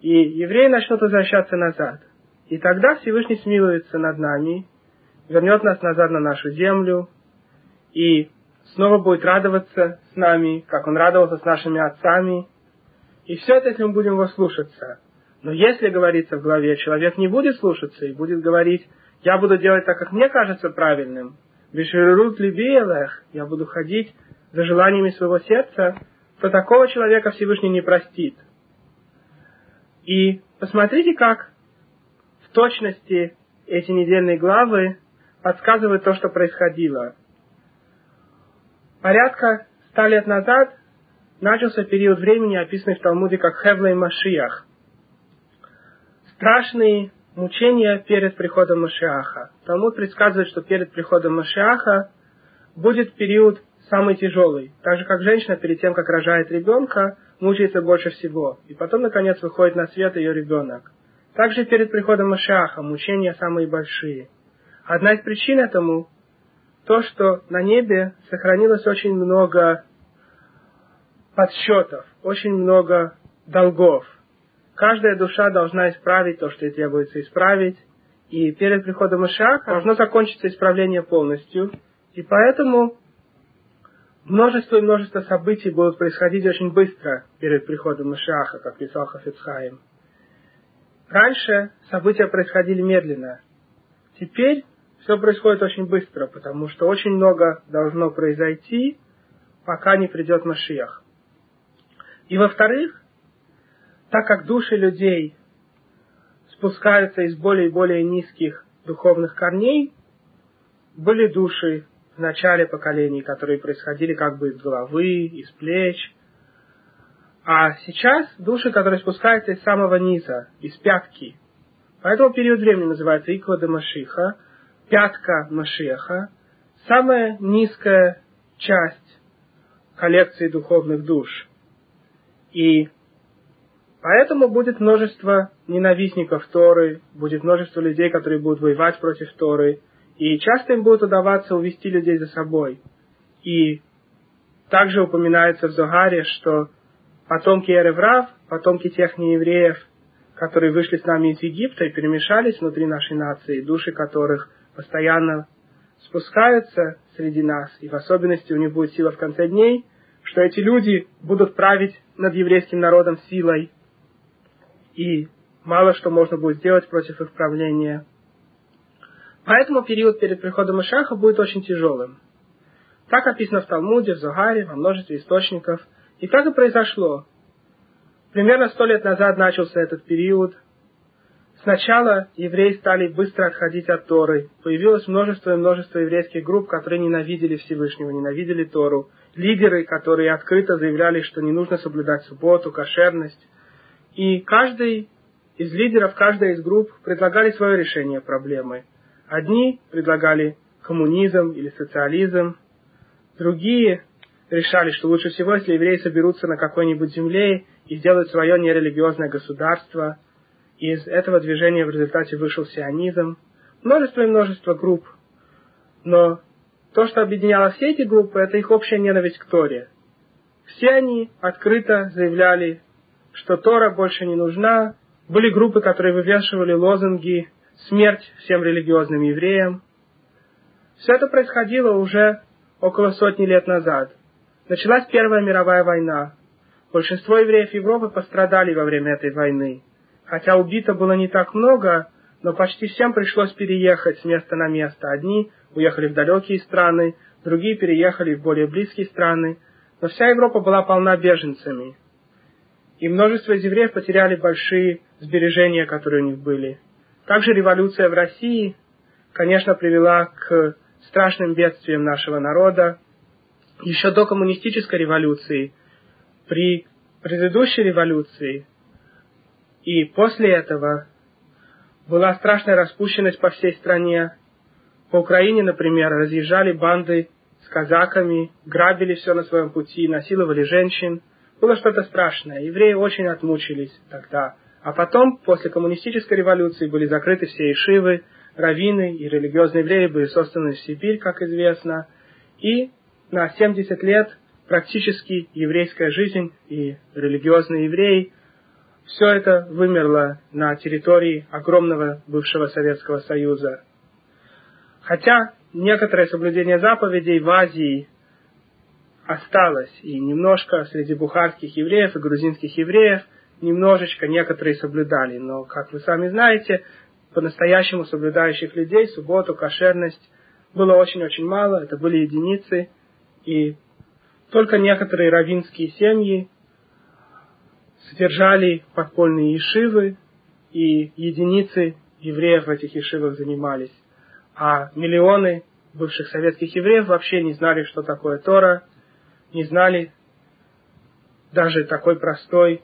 И 0.00 0.10
евреи 0.10 0.68
начнут 0.68 1.00
возвращаться 1.00 1.56
назад. 1.56 2.00
И 2.48 2.58
тогда 2.58 2.96
Всевышний 2.96 3.36
смилуется 3.36 3.98
над 3.98 4.18
нами, 4.18 4.66
вернет 5.28 5.62
нас 5.64 5.80
назад 5.82 6.10
на 6.10 6.20
нашу 6.20 6.50
землю, 6.50 7.08
и 7.92 8.30
снова 8.74 8.98
будет 8.98 9.24
радоваться 9.24 9.98
с 10.12 10.16
нами, 10.16 10.64
как 10.68 10.86
Он 10.86 10.96
радовался 10.96 11.38
с 11.38 11.44
нашими 11.44 11.80
отцами. 11.80 12.46
И 13.24 13.36
все 13.36 13.56
это, 13.56 13.70
если 13.70 13.82
мы 13.82 13.92
будем 13.92 14.12
его 14.12 14.26
слушаться. 14.28 15.00
Но 15.42 15.50
если, 15.50 15.88
говорится 15.88 16.36
в 16.36 16.42
главе, 16.42 16.76
человек 16.76 17.18
не 17.18 17.28
будет 17.28 17.56
слушаться 17.56 18.06
и 18.06 18.12
будет 18.12 18.40
говорить, 18.40 18.88
я 19.22 19.38
буду 19.38 19.58
делать 19.58 19.84
так, 19.84 19.98
как 19.98 20.12
мне 20.12 20.28
кажется 20.28 20.70
правильным, 20.70 21.36
Вишерут 21.72 22.38
либиелех, 22.40 23.24
я 23.32 23.46
буду 23.46 23.66
ходить 23.66 24.14
за 24.52 24.64
желаниями 24.64 25.10
своего 25.10 25.38
сердца, 25.40 25.96
то 26.40 26.50
такого 26.50 26.88
человека 26.88 27.30
Всевышний 27.30 27.70
не 27.70 27.80
простит. 27.80 28.36
И 30.04 30.42
посмотрите, 30.60 31.14
как 31.14 31.50
в 32.44 32.52
точности 32.52 33.36
эти 33.66 33.90
недельные 33.90 34.38
главы 34.38 34.98
подсказывают 35.42 36.04
то, 36.04 36.14
что 36.14 36.28
происходило. 36.28 37.14
Порядка 39.02 39.66
ста 39.90 40.08
лет 40.08 40.26
назад 40.26 40.74
начался 41.40 41.84
период 41.84 42.18
времени, 42.18 42.56
описанный 42.56 42.96
в 42.96 43.02
Талмуде 43.02 43.38
как 43.38 43.56
Хевлей 43.56 43.94
Машиях. 43.94 44.66
Страшный 46.34 47.12
мучения 47.36 48.02
перед 48.06 48.34
приходом 48.34 48.80
Машиаха. 48.80 49.50
Талмуд 49.66 49.94
предсказывает, 49.94 50.48
что 50.48 50.62
перед 50.62 50.90
приходом 50.90 51.36
Машиаха 51.36 52.10
будет 52.74 53.14
период 53.14 53.62
самый 53.88 54.16
тяжелый. 54.16 54.72
Так 54.82 54.98
же, 54.98 55.04
как 55.04 55.22
женщина 55.22 55.56
перед 55.56 55.80
тем, 55.80 55.94
как 55.94 56.08
рожает 56.08 56.50
ребенка, 56.50 57.18
мучается 57.38 57.82
больше 57.82 58.10
всего. 58.10 58.58
И 58.66 58.74
потом, 58.74 59.02
наконец, 59.02 59.40
выходит 59.42 59.76
на 59.76 59.86
свет 59.88 60.16
ее 60.16 60.32
ребенок. 60.32 60.90
Также 61.34 61.66
перед 61.66 61.90
приходом 61.90 62.30
Машиаха 62.30 62.82
мучения 62.82 63.34
самые 63.34 63.68
большие. 63.68 64.28
Одна 64.84 65.12
из 65.12 65.20
причин 65.20 65.60
этому 65.60 66.08
то, 66.86 67.02
что 67.02 67.42
на 67.50 67.62
небе 67.62 68.14
сохранилось 68.30 68.86
очень 68.86 69.14
много 69.14 69.84
подсчетов, 71.34 72.06
очень 72.22 72.54
много 72.54 73.16
долгов. 73.46 74.06
Каждая 74.76 75.16
душа 75.16 75.48
должна 75.50 75.88
исправить 75.88 76.38
то, 76.38 76.50
что 76.50 76.66
ей 76.66 76.72
требуется 76.72 77.18
исправить. 77.20 77.78
И 78.28 78.52
перед 78.52 78.84
приходом 78.84 79.24
Ишака 79.24 79.70
должно 79.70 79.94
закончиться 79.94 80.48
исправление 80.48 81.02
полностью. 81.02 81.72
И 82.12 82.22
поэтому 82.22 82.98
множество 84.24 84.76
и 84.76 84.82
множество 84.82 85.22
событий 85.22 85.70
будут 85.70 85.96
происходить 85.96 86.44
очень 86.44 86.72
быстро 86.72 87.24
перед 87.40 87.66
приходом 87.66 88.14
Ишаха, 88.14 88.58
как 88.58 88.76
писал 88.76 89.06
Хафицхайм. 89.06 89.80
Раньше 91.08 91.70
события 91.90 92.26
происходили 92.26 92.82
медленно. 92.82 93.40
Теперь 94.20 94.64
все 95.00 95.18
происходит 95.18 95.62
очень 95.62 95.86
быстро, 95.86 96.26
потому 96.26 96.68
что 96.68 96.86
очень 96.86 97.12
много 97.12 97.62
должно 97.68 98.10
произойти, 98.10 98.98
пока 99.64 99.96
не 99.96 100.08
придет 100.08 100.44
Машиях. 100.44 101.02
И 102.28 102.36
во-вторых, 102.36 103.05
так 104.10 104.26
как 104.26 104.46
души 104.46 104.76
людей 104.76 105.36
спускаются 106.52 107.22
из 107.22 107.36
более 107.36 107.68
и 107.68 107.72
более 107.72 108.04
низких 108.04 108.64
духовных 108.84 109.34
корней, 109.34 109.92
были 110.96 111.26
души 111.32 111.86
в 112.16 112.20
начале 112.20 112.66
поколений, 112.66 113.22
которые 113.22 113.58
происходили 113.58 114.14
как 114.14 114.38
бы 114.38 114.48
из 114.48 114.56
головы, 114.60 115.26
из 115.26 115.50
плеч, 115.52 115.96
а 117.44 117.74
сейчас 117.86 118.26
души, 118.38 118.72
которые 118.72 118.98
спускаются 118.98 119.52
из 119.52 119.62
самого 119.62 119.96
низа, 119.96 120.48
из 120.60 120.76
пятки. 120.78 121.36
Поэтому 122.02 122.32
период 122.32 122.58
времени 122.58 122.86
называется 122.86 123.32
Иква 123.32 123.58
де 123.58 123.66
Машиха, 123.68 124.36
пятка 124.88 125.46
Машеха, 125.50 126.30
самая 126.88 127.36
низкая 127.38 128.22
часть 128.56 129.20
коллекции 129.96 130.48
духовных 130.48 131.04
душ. 131.04 131.48
И 132.52 132.88
Поэтому 134.08 134.48
будет 134.48 134.78
множество 134.78 135.50
ненавистников 135.66 136.46
Торы, 136.52 137.00
будет 137.12 137.42
множество 137.42 137.80
людей, 137.80 138.08
которые 138.08 138.38
будут 138.40 138.60
воевать 138.60 139.00
против 139.00 139.32
Торы, 139.32 139.80
и 140.16 140.38
часто 140.38 140.74
им 140.74 140.84
будет 140.84 141.02
удаваться 141.02 141.56
увести 141.56 141.90
людей 141.90 142.16
за 142.18 142.26
собой. 142.26 142.80
И 143.42 143.82
также 144.70 145.02
упоминается 145.02 145.66
в 145.66 145.72
Зогаре, 145.72 146.22
что 146.22 146.68
потомки 147.26 147.72
Эреврав, 147.72 148.28
потомки 148.48 148.90
тех 148.90 149.18
неевреев, 149.18 149.76
которые 150.36 150.70
вышли 150.70 150.98
с 150.98 151.04
нами 151.04 151.32
из 151.32 151.42
Египта 151.42 151.86
и 151.86 151.92
перемешались 151.92 152.60
внутри 152.60 152.86
нашей 152.86 153.16
нации, 153.16 153.60
души 153.60 153.90
которых 153.90 154.48
постоянно 154.76 155.48
спускаются 155.98 156.98
среди 157.16 157.42
нас, 157.42 157.76
и 157.80 157.88
в 157.88 157.94
особенности 157.94 158.52
у 158.52 158.56
них 158.56 158.72
будет 158.72 158.92
сила 158.92 159.10
в 159.10 159.18
конце 159.18 159.48
дней, 159.48 159.84
что 160.22 160.42
эти 160.42 160.60
люди 160.60 161.08
будут 161.22 161.56
править 161.56 162.00
над 162.16 162.34
еврейским 162.34 162.78
народом 162.78 163.18
силой, 163.28 163.72
и 164.96 165.28
мало 165.64 165.94
что 165.94 166.10
можно 166.10 166.36
будет 166.36 166.58
сделать 166.58 166.88
против 166.88 167.20
их 167.20 167.30
правления. 167.32 168.04
Поэтому 169.44 169.84
период 169.84 170.18
перед 170.18 170.40
приходом 170.40 170.80
Ишаха 170.80 171.14
будет 171.14 171.38
очень 171.38 171.62
тяжелым. 171.62 172.18
Так 173.08 173.26
описано 173.26 173.60
в 173.60 173.66
Талмуде, 173.66 174.14
в 174.14 174.18
Зогаре, 174.18 174.64
во 174.64 174.74
множестве 174.74 175.18
источников. 175.18 175.80
И 176.18 176.26
так 176.26 176.46
и 176.46 176.52
произошло. 176.52 177.26
Примерно 178.32 178.68
сто 178.70 178.84
лет 178.84 179.04
назад 179.04 179.38
начался 179.38 179.80
этот 179.80 180.04
период. 180.04 180.54
Сначала 181.62 182.28
евреи 182.36 182.72
стали 182.74 183.08
быстро 183.08 183.46
отходить 183.46 183.88
от 183.88 184.06
Торы. 184.06 184.50
Появилось 184.62 185.06
множество 185.06 185.52
и 185.52 185.56
множество 185.56 186.00
еврейских 186.00 186.42
групп, 186.44 186.68
которые 186.68 186.98
ненавидели 186.98 187.56
Всевышнего, 187.56 188.10
ненавидели 188.10 188.64
Тору. 188.64 189.10
Лидеры, 189.36 189.84
которые 189.84 190.32
открыто 190.32 190.76
заявляли, 190.76 191.20
что 191.20 191.40
не 191.40 191.52
нужно 191.52 191.78
соблюдать 191.78 192.22
субботу, 192.24 192.72
кошерность. 192.72 193.40
И 194.16 194.40
каждый 194.40 195.10
из 195.58 195.72
лидеров, 195.72 196.14
каждая 196.14 196.54
из 196.54 196.62
групп 196.62 196.90
предлагали 197.04 197.50
свое 197.52 197.76
решение 197.76 198.20
проблемы. 198.22 198.84
Одни 199.28 199.80
предлагали 199.90 200.56
коммунизм 200.82 201.50
или 201.50 201.68
социализм, 201.70 202.56
другие 203.38 204.04
решали, 204.48 204.90
что 204.92 205.08
лучше 205.08 205.30
всего, 205.30 205.54
если 205.54 205.74
евреи 205.74 205.96
соберутся 205.96 206.46
на 206.46 206.56
какой-нибудь 206.56 207.12
земле 207.14 207.64
и 207.86 207.96
сделают 207.96 208.30
свое 208.30 208.58
нерелигиозное 208.58 209.28
государство. 209.28 210.18
из 210.78 211.06
этого 211.06 211.40
движения 211.40 211.84
в 211.84 211.90
результате 211.90 212.36
вышел 212.36 212.64
сионизм. 212.64 213.36
Множество 213.82 214.22
и 214.22 214.26
множество 214.26 214.74
групп. 214.74 215.06
Но 216.04 216.40
то, 216.94 217.06
что 217.06 217.22
объединяло 217.22 217.70
все 217.72 217.90
эти 217.90 218.02
группы, 218.02 218.40
это 218.40 218.56
их 218.56 218.70
общая 218.70 218.98
ненависть 218.98 219.38
к 219.38 219.46
Торе. 219.46 219.88
Все 220.66 220.88
они 220.88 221.30
открыто 221.40 222.10
заявляли 222.14 222.80
что 223.36 223.56
Тора 223.56 223.90
больше 223.90 224.26
не 224.26 224.34
нужна. 224.34 224.94
Были 225.28 225.50
группы, 225.50 225.80
которые 225.80 226.14
вывешивали 226.14 226.72
лозунги 226.72 227.48
«Смерть 227.88 228.22
всем 228.38 228.62
религиозным 228.62 229.20
евреям». 229.22 229.82
Все 230.98 231.14
это 231.14 231.26
происходило 231.26 231.92
уже 231.92 232.40
около 232.80 233.10
сотни 233.10 233.44
лет 233.44 233.66
назад. 233.66 234.12
Началась 234.68 235.06
Первая 235.06 235.42
мировая 235.42 235.84
война. 235.84 236.34
Большинство 236.92 237.36
евреев 237.38 237.74
Европы 237.74 238.08
пострадали 238.08 238.72
во 238.72 238.84
время 238.84 239.12
этой 239.12 239.32
войны. 239.32 239.82
Хотя 240.24 240.56
убито 240.56 240.94
было 240.94 241.12
не 241.12 241.28
так 241.28 241.52
много, 241.52 242.08
но 242.42 242.54
почти 242.54 242.86
всем 242.86 243.12
пришлось 243.12 243.52
переехать 243.52 244.18
с 244.20 244.24
места 244.24 244.56
на 244.56 244.68
место. 244.68 245.10
Одни 245.10 245.50
уехали 245.74 246.06
в 246.06 246.14
далекие 246.14 246.60
страны, 246.60 247.16
другие 247.44 247.76
переехали 247.76 248.34
в 248.34 248.42
более 248.42 248.66
близкие 248.66 249.06
страны. 249.06 249.58
Но 250.00 250.08
вся 250.08 250.28
Европа 250.28 250.60
была 250.60 250.82
полна 250.82 251.16
беженцами 251.16 251.96
и 252.98 253.08
множество 253.08 253.52
из 253.52 253.64
евреев 253.64 253.92
потеряли 253.92 254.36
большие 254.36 255.00
сбережения, 255.20 255.86
которые 255.86 256.24
у 256.24 256.26
них 256.28 256.38
были. 256.38 256.78
Также 257.26 257.52
революция 257.52 258.08
в 258.08 258.14
России, 258.14 258.76
конечно, 259.32 259.74
привела 259.74 260.26
к 260.26 260.76
страшным 261.08 261.54
бедствиям 261.54 262.04
нашего 262.04 262.38
народа. 262.38 262.98
еще 263.82 264.10
до 264.10 264.24
коммунистической 264.24 264.98
революции, 264.98 265.74
при 266.48 266.86
предыдущей 267.22 267.82
революции 267.82 268.66
и 269.82 270.04
после 270.04 270.52
этого 270.52 271.06
была 272.08 272.34
страшная 272.34 272.76
распущенность 272.76 273.38
по 273.40 273.50
всей 273.50 273.74
стране. 273.74 274.36
По 275.10 275.18
Украине, 275.18 275.62
например, 275.62 276.10
разъезжали 276.10 276.72
банды 276.72 277.28
с 277.62 277.68
казаками, 277.68 278.50
грабили 278.64 279.14
все 279.14 279.34
на 279.34 279.42
своем 279.44 279.70
пути, 279.70 280.08
насиловали 280.08 280.62
женщин. 280.62 281.20
Было 281.60 281.76
что-то 281.76 282.02
страшное. 282.04 282.60
Евреи 282.60 282.92
очень 282.92 283.26
отмучились 283.26 283.92
тогда. 284.10 284.56
А 284.82 284.92
потом, 284.92 285.38
после 285.38 285.70
коммунистической 285.70 286.36
революции, 286.36 286.86
были 286.86 287.06
закрыты 287.06 287.46
все 287.46 287.72
ишивы, 287.72 288.22
раввины 288.56 289.16
и 289.16 289.28
религиозные 289.28 289.82
евреи 289.82 290.06
были 290.06 290.26
созданы 290.26 290.72
в 290.72 290.78
Сибирь, 290.80 291.18
как 291.18 291.42
известно. 291.42 292.06
И 292.60 292.90
на 293.30 293.48
70 293.50 294.02
лет 294.02 294.36
практически 294.68 295.48
еврейская 295.54 296.10
жизнь 296.10 296.52
и 296.68 296.96
религиозные 297.14 297.86
евреи, 297.86 298.32
все 299.06 299.26
это 299.26 299.66
вымерло 299.70 300.40
на 300.52 300.74
территории 300.76 301.46
огромного 301.50 302.22
бывшего 302.26 302.66
Советского 302.66 303.18
Союза. 303.18 303.82
Хотя 305.02 305.52
некоторое 305.72 306.26
соблюдение 306.26 306.80
заповедей 306.80 307.38
в 307.38 307.48
Азии 307.48 308.08
осталось, 309.26 309.92
и 310.02 310.18
немножко 310.18 310.84
среди 310.86 311.14
бухарских 311.14 311.76
евреев 311.76 312.14
и 312.14 312.18
грузинских 312.18 312.76
евреев 312.78 313.22
немножечко 313.60 314.28
некоторые 314.28 314.76
соблюдали, 314.76 315.38
но, 315.38 315.64
как 315.64 315.92
вы 315.92 316.00
сами 316.00 316.28
знаете, 316.28 316.84
по-настоящему 317.34 318.04
соблюдающих 318.04 318.74
людей 318.76 319.08
субботу, 319.08 319.54
кошерность 319.54 320.30
было 320.74 320.94
очень-очень 320.94 321.44
мало, 321.44 321.82
это 321.82 321.96
были 321.96 322.18
единицы, 322.18 322.88
и 323.44 323.76
только 324.50 324.78
некоторые 324.78 325.30
равинские 325.30 325.88
семьи 325.88 326.48
содержали 328.10 328.84
подпольные 328.94 329.54
ешивы, 329.54 330.16
и 330.72 331.12
единицы 331.16 331.96
евреев 332.20 332.66
в 332.66 332.70
этих 332.70 332.94
ешивах 332.94 333.36
занимались. 333.36 333.92
А 334.54 334.90
миллионы 334.94 335.64
бывших 335.94 336.28
советских 336.28 336.74
евреев 336.76 337.06
вообще 337.06 337.42
не 337.42 337.54
знали, 337.54 337.84
что 337.84 338.02
такое 338.02 338.38
Тора, 338.38 338.84
не 339.52 339.64
знали 339.64 340.12
даже 341.52 341.84
такой 341.84 342.18
простой 342.18 342.82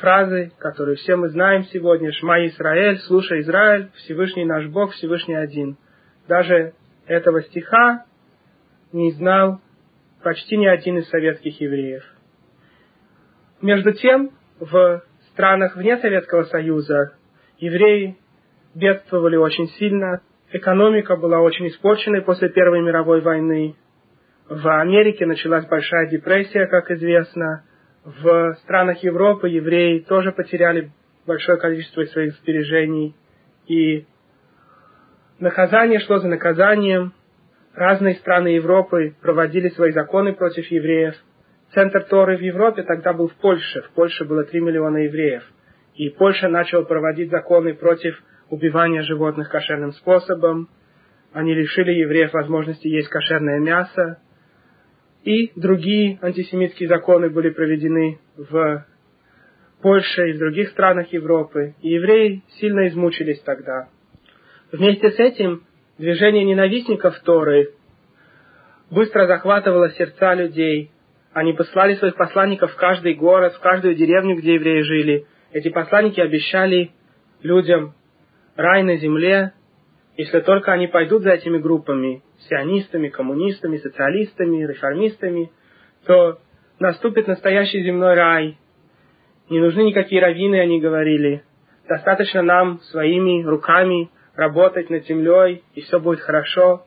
фразы, 0.00 0.52
которую 0.58 0.96
все 0.96 1.16
мы 1.16 1.28
знаем 1.28 1.64
сегодня, 1.64 2.12
«Шма 2.12 2.46
Израиль, 2.46 2.98
слушай 3.00 3.40
Израиль, 3.40 3.90
Всевышний 3.96 4.44
наш 4.44 4.66
Бог, 4.66 4.92
Всевышний 4.92 5.34
один». 5.34 5.76
Даже 6.28 6.74
этого 7.06 7.42
стиха 7.42 8.04
не 8.92 9.12
знал 9.12 9.60
почти 10.22 10.56
ни 10.56 10.66
один 10.66 10.98
из 10.98 11.08
советских 11.08 11.60
евреев. 11.60 12.04
Между 13.60 13.92
тем, 13.92 14.30
в 14.60 15.02
странах 15.32 15.76
вне 15.76 15.98
Советского 15.98 16.44
Союза 16.44 17.14
евреи 17.58 18.16
бедствовали 18.74 19.36
очень 19.36 19.68
сильно, 19.70 20.20
экономика 20.50 21.16
была 21.16 21.40
очень 21.40 21.68
испорченной 21.68 22.22
после 22.22 22.48
Первой 22.48 22.82
мировой 22.82 23.20
войны, 23.20 23.76
в 24.60 24.80
Америке 24.80 25.26
началась 25.26 25.66
большая 25.66 26.08
депрессия, 26.08 26.66
как 26.66 26.90
известно, 26.90 27.64
в 28.04 28.54
странах 28.62 29.02
Европы 29.02 29.48
евреи 29.48 30.00
тоже 30.00 30.32
потеряли 30.32 30.90
большое 31.26 31.58
количество 31.58 32.04
своих 32.04 32.34
сбережений, 32.36 33.14
и 33.66 34.06
наказание 35.38 36.00
шло 36.00 36.18
за 36.18 36.28
наказанием, 36.28 37.12
Разные 37.74 38.16
страны 38.16 38.48
Европы 38.48 39.14
проводили 39.22 39.70
свои 39.70 39.92
законы 39.92 40.34
против 40.34 40.66
евреев. 40.70 41.14
Центр 41.72 42.04
Торы 42.04 42.36
в 42.36 42.42
Европе 42.42 42.82
тогда 42.82 43.14
был 43.14 43.28
в 43.28 43.34
Польше. 43.36 43.82
В 43.82 43.94
Польше 43.94 44.26
было 44.26 44.44
3 44.44 44.60
миллиона 44.60 44.98
евреев. 44.98 45.42
И 45.94 46.10
Польша 46.10 46.48
начала 46.48 46.84
проводить 46.84 47.30
законы 47.30 47.72
против 47.72 48.22
убивания 48.50 49.02
животных 49.02 49.48
кошерным 49.48 49.92
способом. 49.92 50.68
Они 51.32 51.54
лишили 51.54 51.92
евреев 51.92 52.34
возможности 52.34 52.88
есть 52.88 53.08
кошерное 53.08 53.58
мясо. 53.58 54.18
И 55.24 55.52
другие 55.54 56.18
антисемитские 56.20 56.88
законы 56.88 57.30
были 57.30 57.50
проведены 57.50 58.18
в 58.36 58.86
Польше 59.80 60.30
и 60.30 60.32
в 60.32 60.38
других 60.38 60.70
странах 60.70 61.12
Европы. 61.12 61.74
И 61.82 61.90
евреи 61.90 62.42
сильно 62.60 62.88
измучились 62.88 63.40
тогда. 63.40 63.88
Вместе 64.72 65.10
с 65.10 65.18
этим 65.18 65.62
Движение 65.98 66.44
ненавистников 66.44 67.20
Торы 67.20 67.74
быстро 68.90 69.26
захватывало 69.26 69.90
сердца 69.90 70.34
людей. 70.34 70.90
Они 71.32 71.52
послали 71.52 71.94
своих 71.94 72.16
посланников 72.16 72.72
в 72.72 72.76
каждый 72.76 73.14
город, 73.14 73.54
в 73.54 73.60
каждую 73.60 73.94
деревню, 73.94 74.36
где 74.36 74.54
евреи 74.54 74.80
жили. 74.80 75.26
Эти 75.52 75.68
посланники 75.68 76.18
обещали 76.18 76.90
людям 77.42 77.94
рай 78.56 78.82
на 78.82 78.96
земле, 78.96 79.52
если 80.16 80.40
только 80.40 80.72
они 80.72 80.88
пойдут 80.88 81.22
за 81.22 81.30
этими 81.34 81.58
группами, 81.58 82.22
сионистами, 82.48 83.08
коммунистами, 83.08 83.78
социалистами, 83.78 84.64
реформистами, 84.64 85.50
то 86.06 86.38
наступит 86.78 87.28
настоящий 87.28 87.82
земной 87.82 88.14
рай. 88.14 88.58
Не 89.48 89.60
нужны 89.60 89.82
никакие 89.82 90.20
раввины, 90.20 90.60
они 90.60 90.80
говорили. 90.80 91.42
Достаточно 91.88 92.42
нам 92.42 92.80
своими 92.90 93.44
руками 93.44 94.10
работать 94.34 94.90
над 94.90 95.06
землей, 95.06 95.62
и 95.74 95.82
все 95.82 96.00
будет 96.00 96.20
хорошо. 96.20 96.86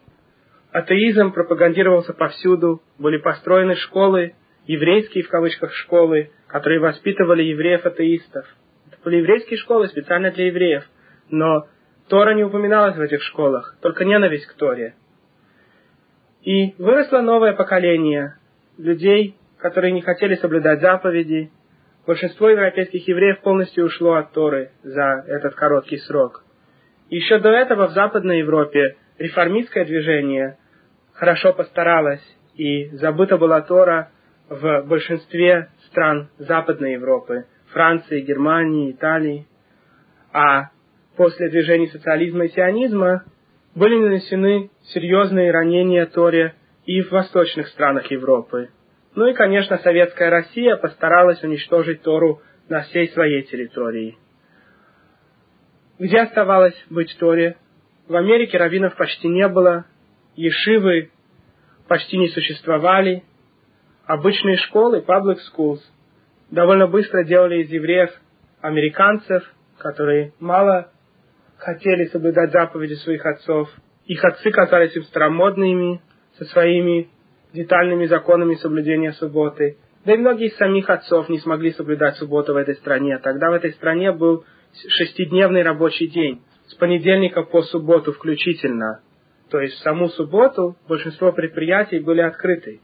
Атеизм 0.72 1.32
пропагандировался 1.32 2.14
повсюду, 2.14 2.82
были 2.98 3.18
построены 3.18 3.76
школы, 3.76 4.36
еврейские 4.66 5.24
в 5.24 5.30
кавычках 5.30 5.74
школы, 5.74 6.32
которые 6.48 6.80
воспитывали 6.80 7.44
евреев-атеистов. 7.44 8.46
Это 8.88 8.98
были 9.04 9.18
еврейские 9.18 9.58
школы 9.58 9.88
специально 9.88 10.32
для 10.32 10.48
евреев, 10.48 10.84
но 11.30 11.68
Тора 12.10 12.34
не 12.34 12.44
упоминалась 12.44 12.96
в 12.96 13.02
этих 13.02 13.22
школах, 13.24 13.78
только 13.82 14.06
ненависть 14.06 14.46
к 14.48 14.54
Торе. 14.54 14.96
И 16.46 16.76
выросло 16.78 17.22
новое 17.22 17.54
поколение 17.54 18.36
людей, 18.78 19.36
которые 19.58 19.92
не 19.92 20.02
хотели 20.02 20.36
соблюдать 20.36 20.80
заповеди. 20.80 21.50
Большинство 22.06 22.50
европейских 22.50 23.08
евреев 23.08 23.42
полностью 23.42 23.86
ушло 23.86 24.14
от 24.14 24.32
Торы 24.32 24.70
за 24.84 25.24
этот 25.28 25.56
короткий 25.56 25.98
срок. 25.98 26.44
Еще 27.10 27.40
до 27.40 27.50
этого 27.50 27.88
в 27.88 27.94
Западной 27.94 28.40
Европе 28.40 28.96
реформистское 29.18 29.86
движение 29.86 30.58
хорошо 31.14 31.52
постаралось, 31.52 32.22
и 32.54 32.90
забыта 32.98 33.38
была 33.38 33.62
Тора 33.62 34.12
в 34.48 34.84
большинстве 34.84 35.70
стран 35.88 36.30
Западной 36.38 36.94
Европы, 36.94 37.46
Франции, 37.74 38.22
Германии, 38.22 38.92
Италии. 38.92 39.48
А 40.32 40.70
после 41.18 41.50
движений 41.50 41.88
социализма 41.88 42.46
и 42.46 42.50
сионизма 42.50 43.24
были 43.76 44.00
нанесены 44.00 44.72
серьезные 44.94 45.52
ранения 45.52 46.06
Торе 46.06 46.56
и 46.86 47.02
в 47.02 47.12
восточных 47.12 47.68
странах 47.68 48.10
Европы. 48.10 48.70
Ну 49.16 49.28
и, 49.28 49.34
конечно, 49.34 49.78
советская 49.80 50.30
Россия 50.30 50.78
постаралась 50.78 51.44
уничтожить 51.44 52.02
Тору 52.02 52.42
на 52.70 52.82
всей 52.84 53.10
своей 53.10 53.44
территории. 53.44 54.18
Где 56.00 56.22
оставалось 56.22 56.76
быть 56.90 57.16
Торе? 57.20 57.58
В 58.08 58.16
Америке 58.16 58.58
раввинов 58.58 58.96
почти 58.96 59.28
не 59.28 59.48
было, 59.48 59.86
ешивы 60.36 61.12
почти 61.88 62.18
не 62.18 62.30
существовали, 62.30 63.24
обычные 64.06 64.58
школы, 64.58 65.04
public 65.06 65.38
schools, 65.52 65.80
довольно 66.50 66.88
быстро 66.88 67.24
делали 67.24 67.64
из 67.64 67.70
евреев 67.70 68.10
американцев, 68.62 69.44
которые 69.78 70.34
мало 70.40 70.92
хотели 71.58 72.06
соблюдать 72.06 72.52
заповеди 72.52 72.94
своих 72.96 73.26
отцов. 73.26 73.70
Их 74.06 74.24
отцы 74.24 74.52
казались 74.52 74.96
им 74.96 75.04
старомодными, 75.04 76.02
со 76.38 76.46
своими 76.46 77.10
детальными 77.54 78.06
законами 78.06 78.56
соблюдения 78.56 79.14
субботы. 79.14 79.78
Да 80.06 80.14
и 80.14 80.18
многие 80.18 80.48
из 80.48 80.58
самих 80.58 80.90
отцов 80.90 81.30
не 81.30 81.40
смогли 81.40 81.72
соблюдать 81.72 82.18
субботу 82.18 82.54
в 82.54 82.58
этой 82.58 82.76
стране. 82.76 83.18
Тогда 83.20 83.50
в 83.50 83.54
этой 83.54 83.72
стране 83.74 84.12
был 84.12 84.46
шестидневный 84.88 85.64
рабочий 85.64 86.08
день, 86.08 86.42
с 86.68 86.76
понедельника 86.76 87.44
по 87.44 87.62
субботу 87.64 88.12
включительно. 88.12 89.02
То 89.50 89.60
есть 89.60 89.76
в 89.76 89.84
саму 89.84 90.10
субботу 90.10 90.76
большинство 90.88 91.32
предприятий 91.32 92.00
были 92.00 92.22
открыты. 92.22 92.82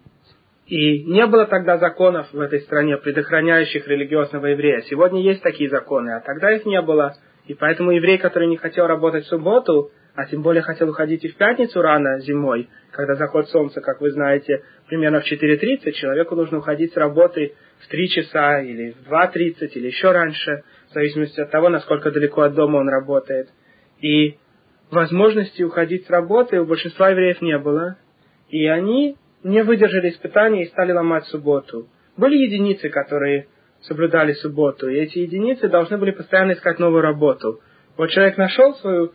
И 0.68 1.04
не 1.04 1.26
было 1.26 1.46
тогда 1.48 1.78
законов 1.78 2.32
в 2.32 2.40
этой 2.40 2.62
стране, 2.62 2.98
предохраняющих 2.98 3.88
религиозного 3.88 4.48
еврея. 4.48 4.82
Сегодня 4.82 5.22
есть 5.22 5.42
такие 5.42 5.70
законы, 5.70 6.12
а 6.12 6.22
тогда 6.22 6.52
их 6.52 6.66
не 6.66 6.82
было. 6.82 7.16
И 7.52 7.54
поэтому 7.54 7.92
еврей, 7.92 8.18
который 8.18 8.48
не 8.48 8.56
хотел 8.56 8.88
работать 8.88 9.26
в 9.26 9.28
субботу, 9.28 9.92
а 10.16 10.26
тем 10.26 10.42
более 10.42 10.62
хотел 10.62 10.88
уходить 10.88 11.26
и 11.26 11.28
в 11.28 11.36
пятницу 11.36 11.82
рано 11.82 12.22
зимой, 12.22 12.70
когда 12.92 13.16
заход 13.16 13.50
солнца, 13.50 13.82
как 13.82 14.00
вы 14.00 14.12
знаете, 14.12 14.64
примерно 14.88 15.20
в 15.20 15.30
4.30, 15.30 15.92
человеку 15.92 16.36
нужно 16.36 16.60
уходить 16.60 16.94
с 16.94 16.96
работы 16.96 17.56
в 17.80 17.90
3 17.90 18.08
часа 18.08 18.62
или 18.62 18.92
в 18.92 19.12
2.30 19.12 19.68
или 19.74 19.88
еще 19.88 20.14
раньше, 20.14 20.64
в 20.92 20.94
зависимости 20.94 21.42
от 21.42 21.52
того, 21.52 21.68
насколько 21.68 22.10
далеко 22.10 22.44
от 22.44 22.54
дома 22.54 22.78
он 22.78 22.88
работает. 22.88 23.50
И 24.00 24.38
возможности 24.90 25.62
уходить 25.62 26.06
с 26.06 26.10
работы 26.10 26.62
у 26.62 26.66
большинства 26.66 27.10
евреев 27.10 27.42
не 27.42 27.58
было, 27.58 27.98
и 28.48 28.66
они 28.66 29.18
не 29.44 29.62
выдержали 29.62 30.10
испытания 30.10 30.64
и 30.64 30.70
стали 30.70 30.94
ломать 30.94 31.26
субботу. 31.26 31.90
Были 32.16 32.38
единицы, 32.38 32.88
которые 32.88 33.48
соблюдали 33.82 34.34
субботу, 34.34 34.90
и 34.90 34.98
эти 34.98 35.20
единицы 35.20 35.68
должны 35.70 35.98
были 35.98 36.12
постоянно 36.12 36.54
искать 36.54 36.80
новую 36.80 37.02
работу. 37.02 37.62
Вот 37.98 38.10
человек 38.10 38.38
нашел 38.38 38.76
свою 38.76 39.14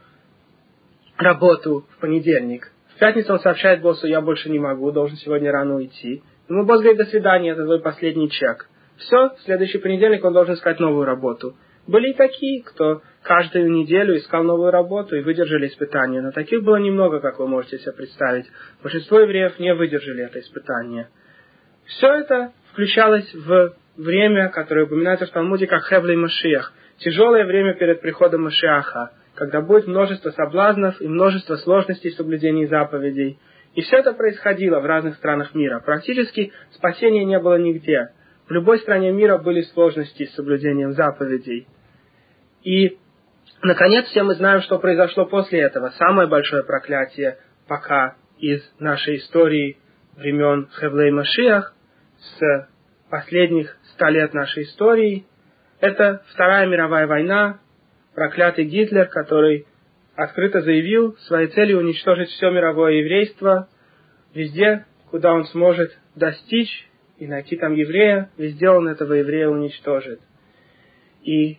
работу 1.17 1.87
в 1.97 2.01
понедельник, 2.01 2.71
в 2.97 2.99
пятницу 2.99 3.35
он 3.35 3.41
сообщает 3.41 3.83
боссу, 3.83 4.07
я 4.07 4.23
больше 4.23 4.49
не 4.49 4.59
могу, 4.59 4.91
должен 4.91 5.19
сегодня 5.19 5.53
рано 5.53 5.77
уйти. 5.77 6.23
Ему 6.49 6.65
босс 6.65 6.81
говорит, 6.81 6.97
до 6.97 7.05
свидания, 7.05 7.51
это 7.51 7.65
твой 7.65 7.81
последний 7.81 8.31
чек. 8.31 8.69
Все, 8.97 9.35
в 9.37 9.41
следующий 9.45 9.77
понедельник 9.77 10.25
он 10.25 10.33
должен 10.33 10.55
искать 10.55 10.81
новую 10.81 11.05
работу. 11.05 11.57
Были 11.87 12.13
и 12.13 12.15
такие, 12.15 12.63
кто 12.63 13.03
каждую 13.23 13.71
неделю 13.71 14.17
искал 14.17 14.45
новую 14.45 14.71
работу 14.71 15.15
и 15.15 15.23
выдержали 15.23 15.67
испытания, 15.67 16.23
но 16.23 16.33
таких 16.33 16.65
было 16.65 16.77
немного, 16.77 17.21
как 17.21 17.39
вы 17.39 17.47
можете 17.47 17.79
себе 17.79 17.93
представить. 17.93 18.47
Большинство 18.83 19.21
евреев 19.21 19.59
не 19.59 19.75
выдержали 19.75 20.25
это 20.25 20.41
испытание. 20.41 21.11
Все 21.85 22.09
это 22.09 22.53
включалось 22.73 23.31
в 23.35 23.75
время, 23.97 24.49
которое 24.49 24.87
упоминается 24.87 25.27
в 25.27 25.31
Талмуде 25.31 25.67
как 25.67 25.83
Хевлей 25.85 26.17
Машиах, 26.17 26.73
тяжелое 26.99 27.45
время 27.45 27.75
перед 27.75 28.01
приходом 28.01 28.45
Машиаха, 28.45 29.13
когда 29.35 29.61
будет 29.61 29.87
множество 29.87 30.31
соблазнов 30.31 31.01
и 31.01 31.09
множество 31.09 31.57
сложностей 31.57 32.11
в 32.11 32.15
соблюдении 32.15 32.67
заповедей. 32.67 33.39
И 33.75 33.83
все 33.83 33.99
это 33.99 34.13
происходило 34.13 34.81
в 34.81 34.87
разных 34.87 35.17
странах 35.17 35.55
мира. 35.55 35.81
Практически 35.81 36.53
спасения 36.73 37.25
не 37.25 37.39
было 37.39 37.59
нигде. 37.59 38.11
В 38.49 38.53
любой 38.53 38.79
стране 38.79 39.13
мира 39.13 39.39
были 39.39 39.61
сложности 39.63 40.25
с 40.27 40.35
соблюдением 40.35 40.93
заповедей. 40.93 41.67
И, 42.63 42.97
наконец, 43.63 44.07
все 44.07 44.23
мы 44.23 44.35
знаем, 44.35 44.63
что 44.63 44.79
произошло 44.79 45.27
после 45.27 45.61
этого. 45.61 45.91
Самое 45.99 46.29
большое 46.29 46.65
проклятие 46.65 47.39
пока 47.69 48.17
из 48.39 48.63
нашей 48.79 49.17
истории 49.17 49.79
времен 50.17 50.69
Хевлей 50.79 51.11
Машиах 51.11 51.75
с 52.19 52.69
последних 53.11 53.77
ста 53.97 54.11
лет 54.11 54.35
нашей 54.35 54.65
истории. 54.65 55.27
Это 55.81 56.23
Вторая 56.29 56.67
мировая 56.67 57.07
война, 57.07 57.61
проклятый 58.15 58.67
Гитлер, 58.67 59.07
который 59.07 59.67
открыто 60.15 60.61
заявил 60.61 61.17
своей 61.27 61.49
целью 61.49 61.79
уничтожить 61.79 62.29
все 62.31 62.51
мировое 62.51 62.95
еврейство 62.95 63.69
везде, 64.35 64.85
куда 65.11 65.33
он 65.33 65.45
сможет 65.47 65.97
достичь 66.15 66.89
и 67.19 67.27
найти 67.27 67.57
там 67.57 67.73
еврея, 67.73 68.31
везде 68.37 68.69
он 68.69 68.87
этого 68.89 69.15
еврея 69.15 69.49
уничтожит. 69.49 70.21
И 71.23 71.59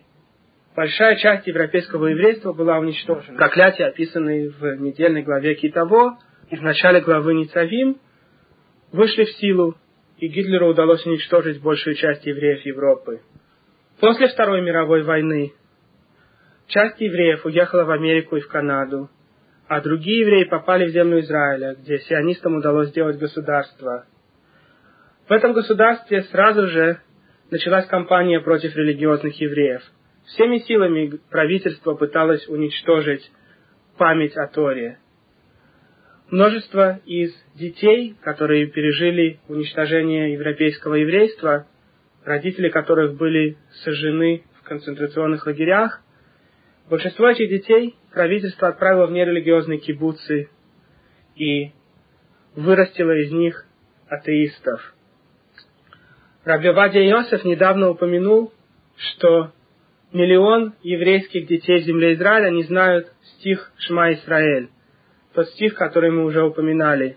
большая 0.76 1.16
часть 1.16 1.46
европейского 1.48 2.06
еврейства 2.06 2.52
была 2.52 2.78
уничтожена. 2.78 3.36
Проклятия, 3.36 3.86
описанные 3.86 4.50
в 4.50 4.80
недельной 4.80 5.22
главе 5.22 5.56
Китово 5.56 6.18
и 6.50 6.56
в 6.56 6.62
начале 6.62 7.00
главы 7.00 7.34
Ницавим, 7.34 7.98
вышли 8.92 9.24
в 9.24 9.30
силу, 9.32 9.76
и 10.18 10.28
Гитлеру 10.28 10.68
удалось 10.68 11.04
уничтожить 11.06 11.62
большую 11.62 11.96
часть 11.96 12.26
евреев 12.26 12.64
Европы. 12.66 13.20
После 14.00 14.28
Второй 14.28 14.62
мировой 14.62 15.02
войны 15.02 15.52
Часть 16.68 17.00
евреев 17.00 17.46
уехала 17.46 17.84
в 17.84 17.90
Америку 17.90 18.36
и 18.36 18.40
в 18.40 18.48
Канаду, 18.48 19.08
а 19.68 19.80
другие 19.80 20.20
евреи 20.20 20.44
попали 20.44 20.84
в 20.84 20.90
землю 20.90 21.20
Израиля, 21.20 21.74
где 21.74 21.98
сионистам 21.98 22.56
удалось 22.56 22.90
сделать 22.90 23.18
государство. 23.18 24.04
В 25.28 25.32
этом 25.32 25.54
государстве 25.54 26.24
сразу 26.24 26.66
же 26.66 27.00
началась 27.50 27.86
кампания 27.86 28.40
против 28.40 28.76
религиозных 28.76 29.40
евреев. 29.40 29.80
Всеми 30.26 30.58
силами 30.58 31.18
правительство 31.30 31.94
пыталось 31.94 32.46
уничтожить 32.48 33.30
память 33.96 34.36
о 34.36 34.46
Торе. 34.46 34.98
Множество 36.30 37.00
из 37.06 37.34
детей, 37.54 38.14
которые 38.22 38.66
пережили 38.66 39.40
уничтожение 39.48 40.32
европейского 40.32 40.94
еврейства, 40.94 41.66
родители 42.24 42.68
которых 42.68 43.16
были 43.16 43.56
сожжены 43.82 44.44
в 44.60 44.62
концентрационных 44.64 45.46
лагерях, 45.46 46.02
Большинство 46.88 47.28
этих 47.28 47.50
детей 47.50 47.96
правительство 48.14 48.68
отправило 48.68 49.06
в 49.06 49.10
нерелигиозные 49.12 49.78
кибуцы 49.78 50.48
и 51.36 51.72
вырастило 52.54 53.12
из 53.12 53.30
них 53.30 53.66
атеистов. 54.08 54.94
Раби 56.44 56.70
Вадия 56.70 57.10
Иосиф 57.10 57.44
недавно 57.44 57.90
упомянул, 57.90 58.54
что 58.96 59.52
миллион 60.14 60.76
еврейских 60.82 61.46
детей 61.46 61.82
в 61.82 61.84
земле 61.84 62.14
Израиля 62.14 62.48
не 62.48 62.62
знают 62.62 63.12
стих 63.36 63.70
Шма 63.76 64.14
Исраэль, 64.14 64.70
тот 65.38 65.48
стих, 65.50 65.74
который 65.74 66.10
мы 66.10 66.24
уже 66.24 66.42
упоминали. 66.42 67.16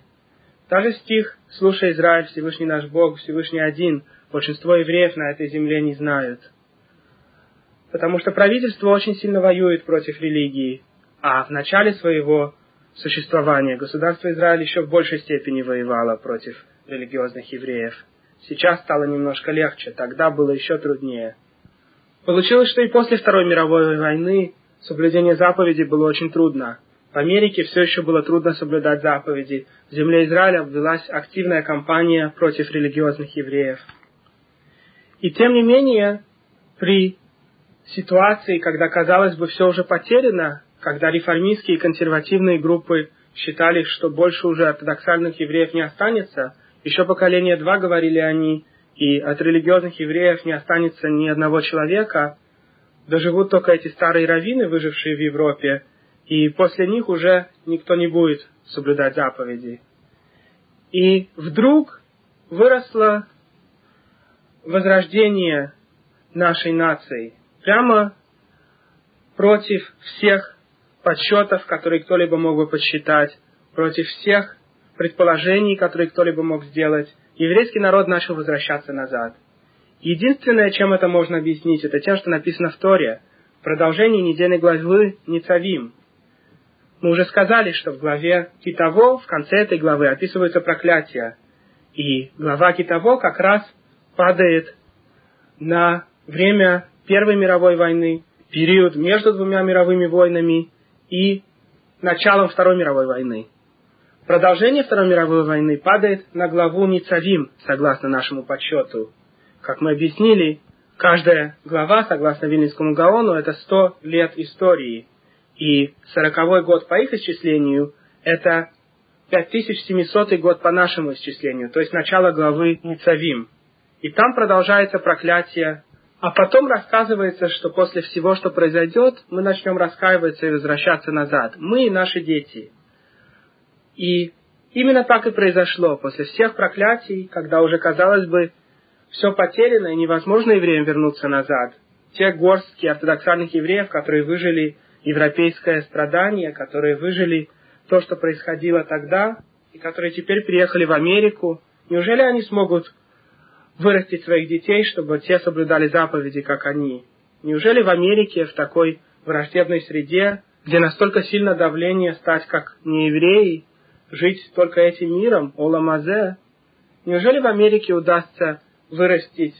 Даже 0.70 0.94
стих 0.94 1.38
«Слушай, 1.50 1.92
Израиль, 1.92 2.28
Всевышний 2.28 2.66
наш 2.66 2.86
Бог, 2.86 3.18
Всевышний 3.18 3.60
один» 3.60 4.04
большинство 4.32 4.76
евреев 4.76 5.18
на 5.18 5.32
этой 5.32 5.48
земле 5.50 5.82
не 5.82 5.94
знают– 5.96 6.40
потому 7.92 8.20
что 8.20 8.32
правительство 8.32 8.90
очень 8.90 9.16
сильно 9.16 9.42
воюет 9.42 9.84
против 9.84 10.20
религии, 10.22 10.82
а 11.22 11.44
в 11.44 11.50
начале 11.50 11.94
своего 11.96 12.56
существования 12.96 13.78
государство 13.78 14.32
Израиль 14.32 14.62
еще 14.62 14.82
в 14.82 14.90
большей 14.90 15.20
степени 15.20 15.62
воевало 15.62 16.16
против 16.18 16.56
религиозных 16.88 17.52
евреев. 17.52 17.94
Сейчас 18.48 18.82
стало 18.82 19.04
немножко 19.04 19.52
легче, 19.52 19.92
тогда 19.92 20.32
было 20.32 20.52
еще 20.52 20.78
труднее. 20.78 21.36
Получилось, 22.26 22.70
что 22.70 22.82
и 22.82 22.88
после 22.88 23.18
Второй 23.18 23.46
мировой 23.46 23.98
войны 23.98 24.56
соблюдение 24.82 25.36
заповедей 25.36 25.84
было 25.84 26.08
очень 26.08 26.32
трудно. 26.32 26.80
В 27.14 27.18
Америке 27.18 27.64
все 27.64 27.82
еще 27.82 28.04
было 28.04 28.24
трудно 28.24 28.54
соблюдать 28.54 29.02
заповеди. 29.02 29.68
В 29.90 29.94
земле 29.94 30.26
Израиля 30.26 30.64
ввелась 30.64 31.08
активная 31.10 31.62
кампания 31.62 32.34
против 32.38 32.72
религиозных 32.72 33.36
евреев. 33.36 33.80
И 35.20 35.30
тем 35.32 35.54
не 35.54 35.62
менее, 35.62 36.24
при 36.80 37.18
ситуации, 37.88 38.60
когда, 38.60 38.88
казалось 38.88 39.36
бы, 39.36 39.48
все 39.48 39.68
уже 39.68 39.84
потеряно, 39.84 40.64
когда 40.80 41.12
реформистские 41.12 41.78
и 41.78 41.80
консервативные 41.80 42.60
группы 42.60 43.10
считали, 43.36 43.84
что 43.84 44.10
больше 44.10 44.48
уже 44.48 44.68
ортодоксальных 44.68 45.40
евреев 45.40 45.74
не 45.74 45.82
останется, 45.82 46.56
еще 46.84 47.06
поколение 47.06 47.58
два 47.58 47.78
говорили 47.78 48.20
они, 48.20 48.66
и 48.96 49.20
от 49.20 49.42
религиозных 49.42 50.00
евреев 50.00 50.46
не 50.46 50.54
останется 50.54 51.10
ни 51.10 51.28
одного 51.28 51.62
человека, 51.62 52.38
доживут 53.08 53.50
только 53.50 53.74
эти 53.74 53.90
старые 53.90 54.26
раввины, 54.28 54.70
выжившие 54.70 55.16
в 55.18 55.20
Европе, 55.20 55.84
и 56.26 56.50
после 56.50 56.88
них 56.88 57.10
уже 57.10 57.48
никто 57.66 57.96
не 57.96 58.08
будет 58.08 58.48
соблюдать 58.66 59.16
заповеди. 59.16 59.82
И 60.92 61.30
вдруг 61.36 62.02
выросло 62.50 63.28
возрождение 64.64 65.74
нашей 66.34 66.72
нации– 66.72 67.34
прямо 67.64 68.14
против 69.36 69.82
всех 70.00 70.58
подсчетов, 71.04 71.66
которые 71.66 72.04
кто-либо 72.04 72.38
мог 72.38 72.58
бы 72.58 72.68
подсчитать, 72.68 73.38
против 73.74 74.06
всех 74.08 74.58
предположений, 74.98 75.78
которые 75.78 76.10
кто-либо 76.10 76.44
мог 76.44 76.66
сделать, 76.66 77.14
еврейский 77.36 77.80
народ 77.80 78.08
начал 78.08 78.36
возвращаться 78.36 78.94
назад. 78.94 79.36
Единственное, 80.02 80.72
чем 80.72 80.94
это 80.94 81.08
можно 81.08 81.38
объяснить, 81.38 81.84
это 81.84 82.00
тем, 82.00 82.18
что 82.18 82.30
написано 82.30 82.70
в 82.70 82.76
Торе, 82.78 83.22
в 83.60 83.64
продолжении 83.64 84.22
недельной 84.22 84.58
главы 84.58 85.18
Ницавим. 85.28 85.94
Мы 87.02 87.10
уже 87.10 87.26
сказали, 87.26 87.72
что 87.72 87.92
в 87.92 88.00
главе 88.00 88.52
Китово, 88.64 89.18
в 89.18 89.26
конце 89.26 89.58
этой 89.58 89.80
главы, 89.80 90.08
описываются 90.08 90.62
проклятия. 90.62 91.38
И 91.94 92.32
глава 92.38 92.74
Китово 92.74 93.18
как 93.18 93.40
раз 93.40 93.64
падает 94.16 94.76
на 95.60 96.06
время 96.28 96.86
Первой 97.08 97.36
мировой 97.36 97.76
войны, 97.76 98.24
период 98.52 98.96
между 98.96 99.34
двумя 99.34 99.64
мировыми 99.64 100.06
войнами 100.06 100.70
и 101.10 101.44
началом 102.02 102.50
Второй 102.50 102.78
мировой 102.78 103.08
войны. 103.08 103.48
Продолжение 104.28 104.84
Второй 104.84 105.10
мировой 105.10 105.44
войны 105.44 105.78
падает 105.78 106.34
на 106.36 106.48
главу 106.48 106.86
Ницавим, 106.86 107.52
согласно 107.66 108.10
нашему 108.10 108.44
подсчету. 108.44 109.12
Как 109.62 109.82
мы 109.82 109.94
объяснили, 109.94 110.62
каждая 110.98 111.58
глава, 111.66 112.06
согласно 112.06 112.46
Вильнинскому 112.46 112.94
Гаону, 112.94 113.34
это 113.34 113.54
100 113.54 113.98
лет 114.04 114.34
истории. 114.38 115.08
И 115.62 115.94
сороковой 116.14 116.64
год 116.64 116.88
по 116.88 117.00
их 117.00 117.14
исчислению– 117.14 117.94
это 118.24 118.72
5700 119.30 120.40
год 120.40 120.62
по 120.62 120.72
нашему 120.72 121.14
исчислению, 121.14 121.70
то 121.70 121.80
есть 121.80 121.94
начало 121.94 122.32
главы 122.32 122.80
Ницавим. 122.82 123.48
И 124.02 124.10
там 124.10 124.34
продолжается 124.34 124.98
проклятие 124.98 125.84
а 126.20 126.30
потом 126.30 126.68
рассказывается, 126.68 127.50
что 127.50 127.72
после 127.72 128.04
всего, 128.04 128.36
что 128.36 128.52
произойдет, 128.52 129.16
мы 129.32 129.42
начнем 129.42 129.76
раскаиваться 129.76 130.46
и 130.46 130.52
возвращаться 130.52 131.12
назад. 131.12 131.56
Мы 131.58 131.88
и 131.88 131.90
наши 131.90 132.22
дети. 132.22 132.72
И 133.96 134.32
именно 134.72 135.04
так 135.04 135.26
и 135.26 135.32
произошло. 135.32 135.98
После 135.98 136.26
всех 136.26 136.56
проклятий, 136.56 137.28
когда 137.28 137.64
уже, 137.64 137.80
казалось 137.80 138.28
бы, 138.28 138.52
все 139.10 139.32
потеряно 139.32 139.88
и 139.88 139.96
невозможно 139.96 140.52
евреям 140.52 140.86
вернуться 140.86 141.28
назад. 141.28 141.74
Те 142.14 142.34
горстки 142.34 142.86
ортодоксальных 142.86 143.52
евреев, 143.56 143.90
которые 143.90 144.24
выжили 144.24 144.78
европейское 145.04 145.82
страдание, 145.84 146.52
которые 146.52 146.98
выжили 146.98 147.50
то, 147.88 148.02
что 148.02 148.16
происходило 148.16 148.84
тогда, 148.84 149.38
и 149.74 149.80
которые 149.80 150.12
теперь 150.12 150.44
приехали 150.44 150.86
в 150.86 150.92
Америку, 150.92 151.62
неужели 151.90 152.22
они 152.22 152.42
смогут 152.44 152.94
вырастить 153.78 154.24
своих 154.24 154.48
детей, 154.48 154.84
чтобы 154.84 155.20
те 155.20 155.40
соблюдали 155.40 155.88
заповеди, 155.88 156.42
как 156.42 156.66
они? 156.66 157.06
Неужели 157.44 157.82
в 157.82 157.90
Америке, 157.90 158.46
в 158.46 158.54
такой 158.54 159.00
враждебной 159.26 159.82
среде, 159.82 160.44
где 160.66 160.80
настолько 160.80 161.24
сильно 161.24 161.56
давление 161.56 162.14
стать 162.16 162.46
как 162.48 162.78
неевреи, 162.86 163.66
жить 164.12 164.52
только 164.56 164.82
этим 164.82 165.18
миром, 165.18 165.54
оламазе, 165.58 166.38
неужели 167.06 167.40
в 167.40 167.48
Америке 167.48 167.94
удастся 167.94 168.62
вырастить 168.90 169.56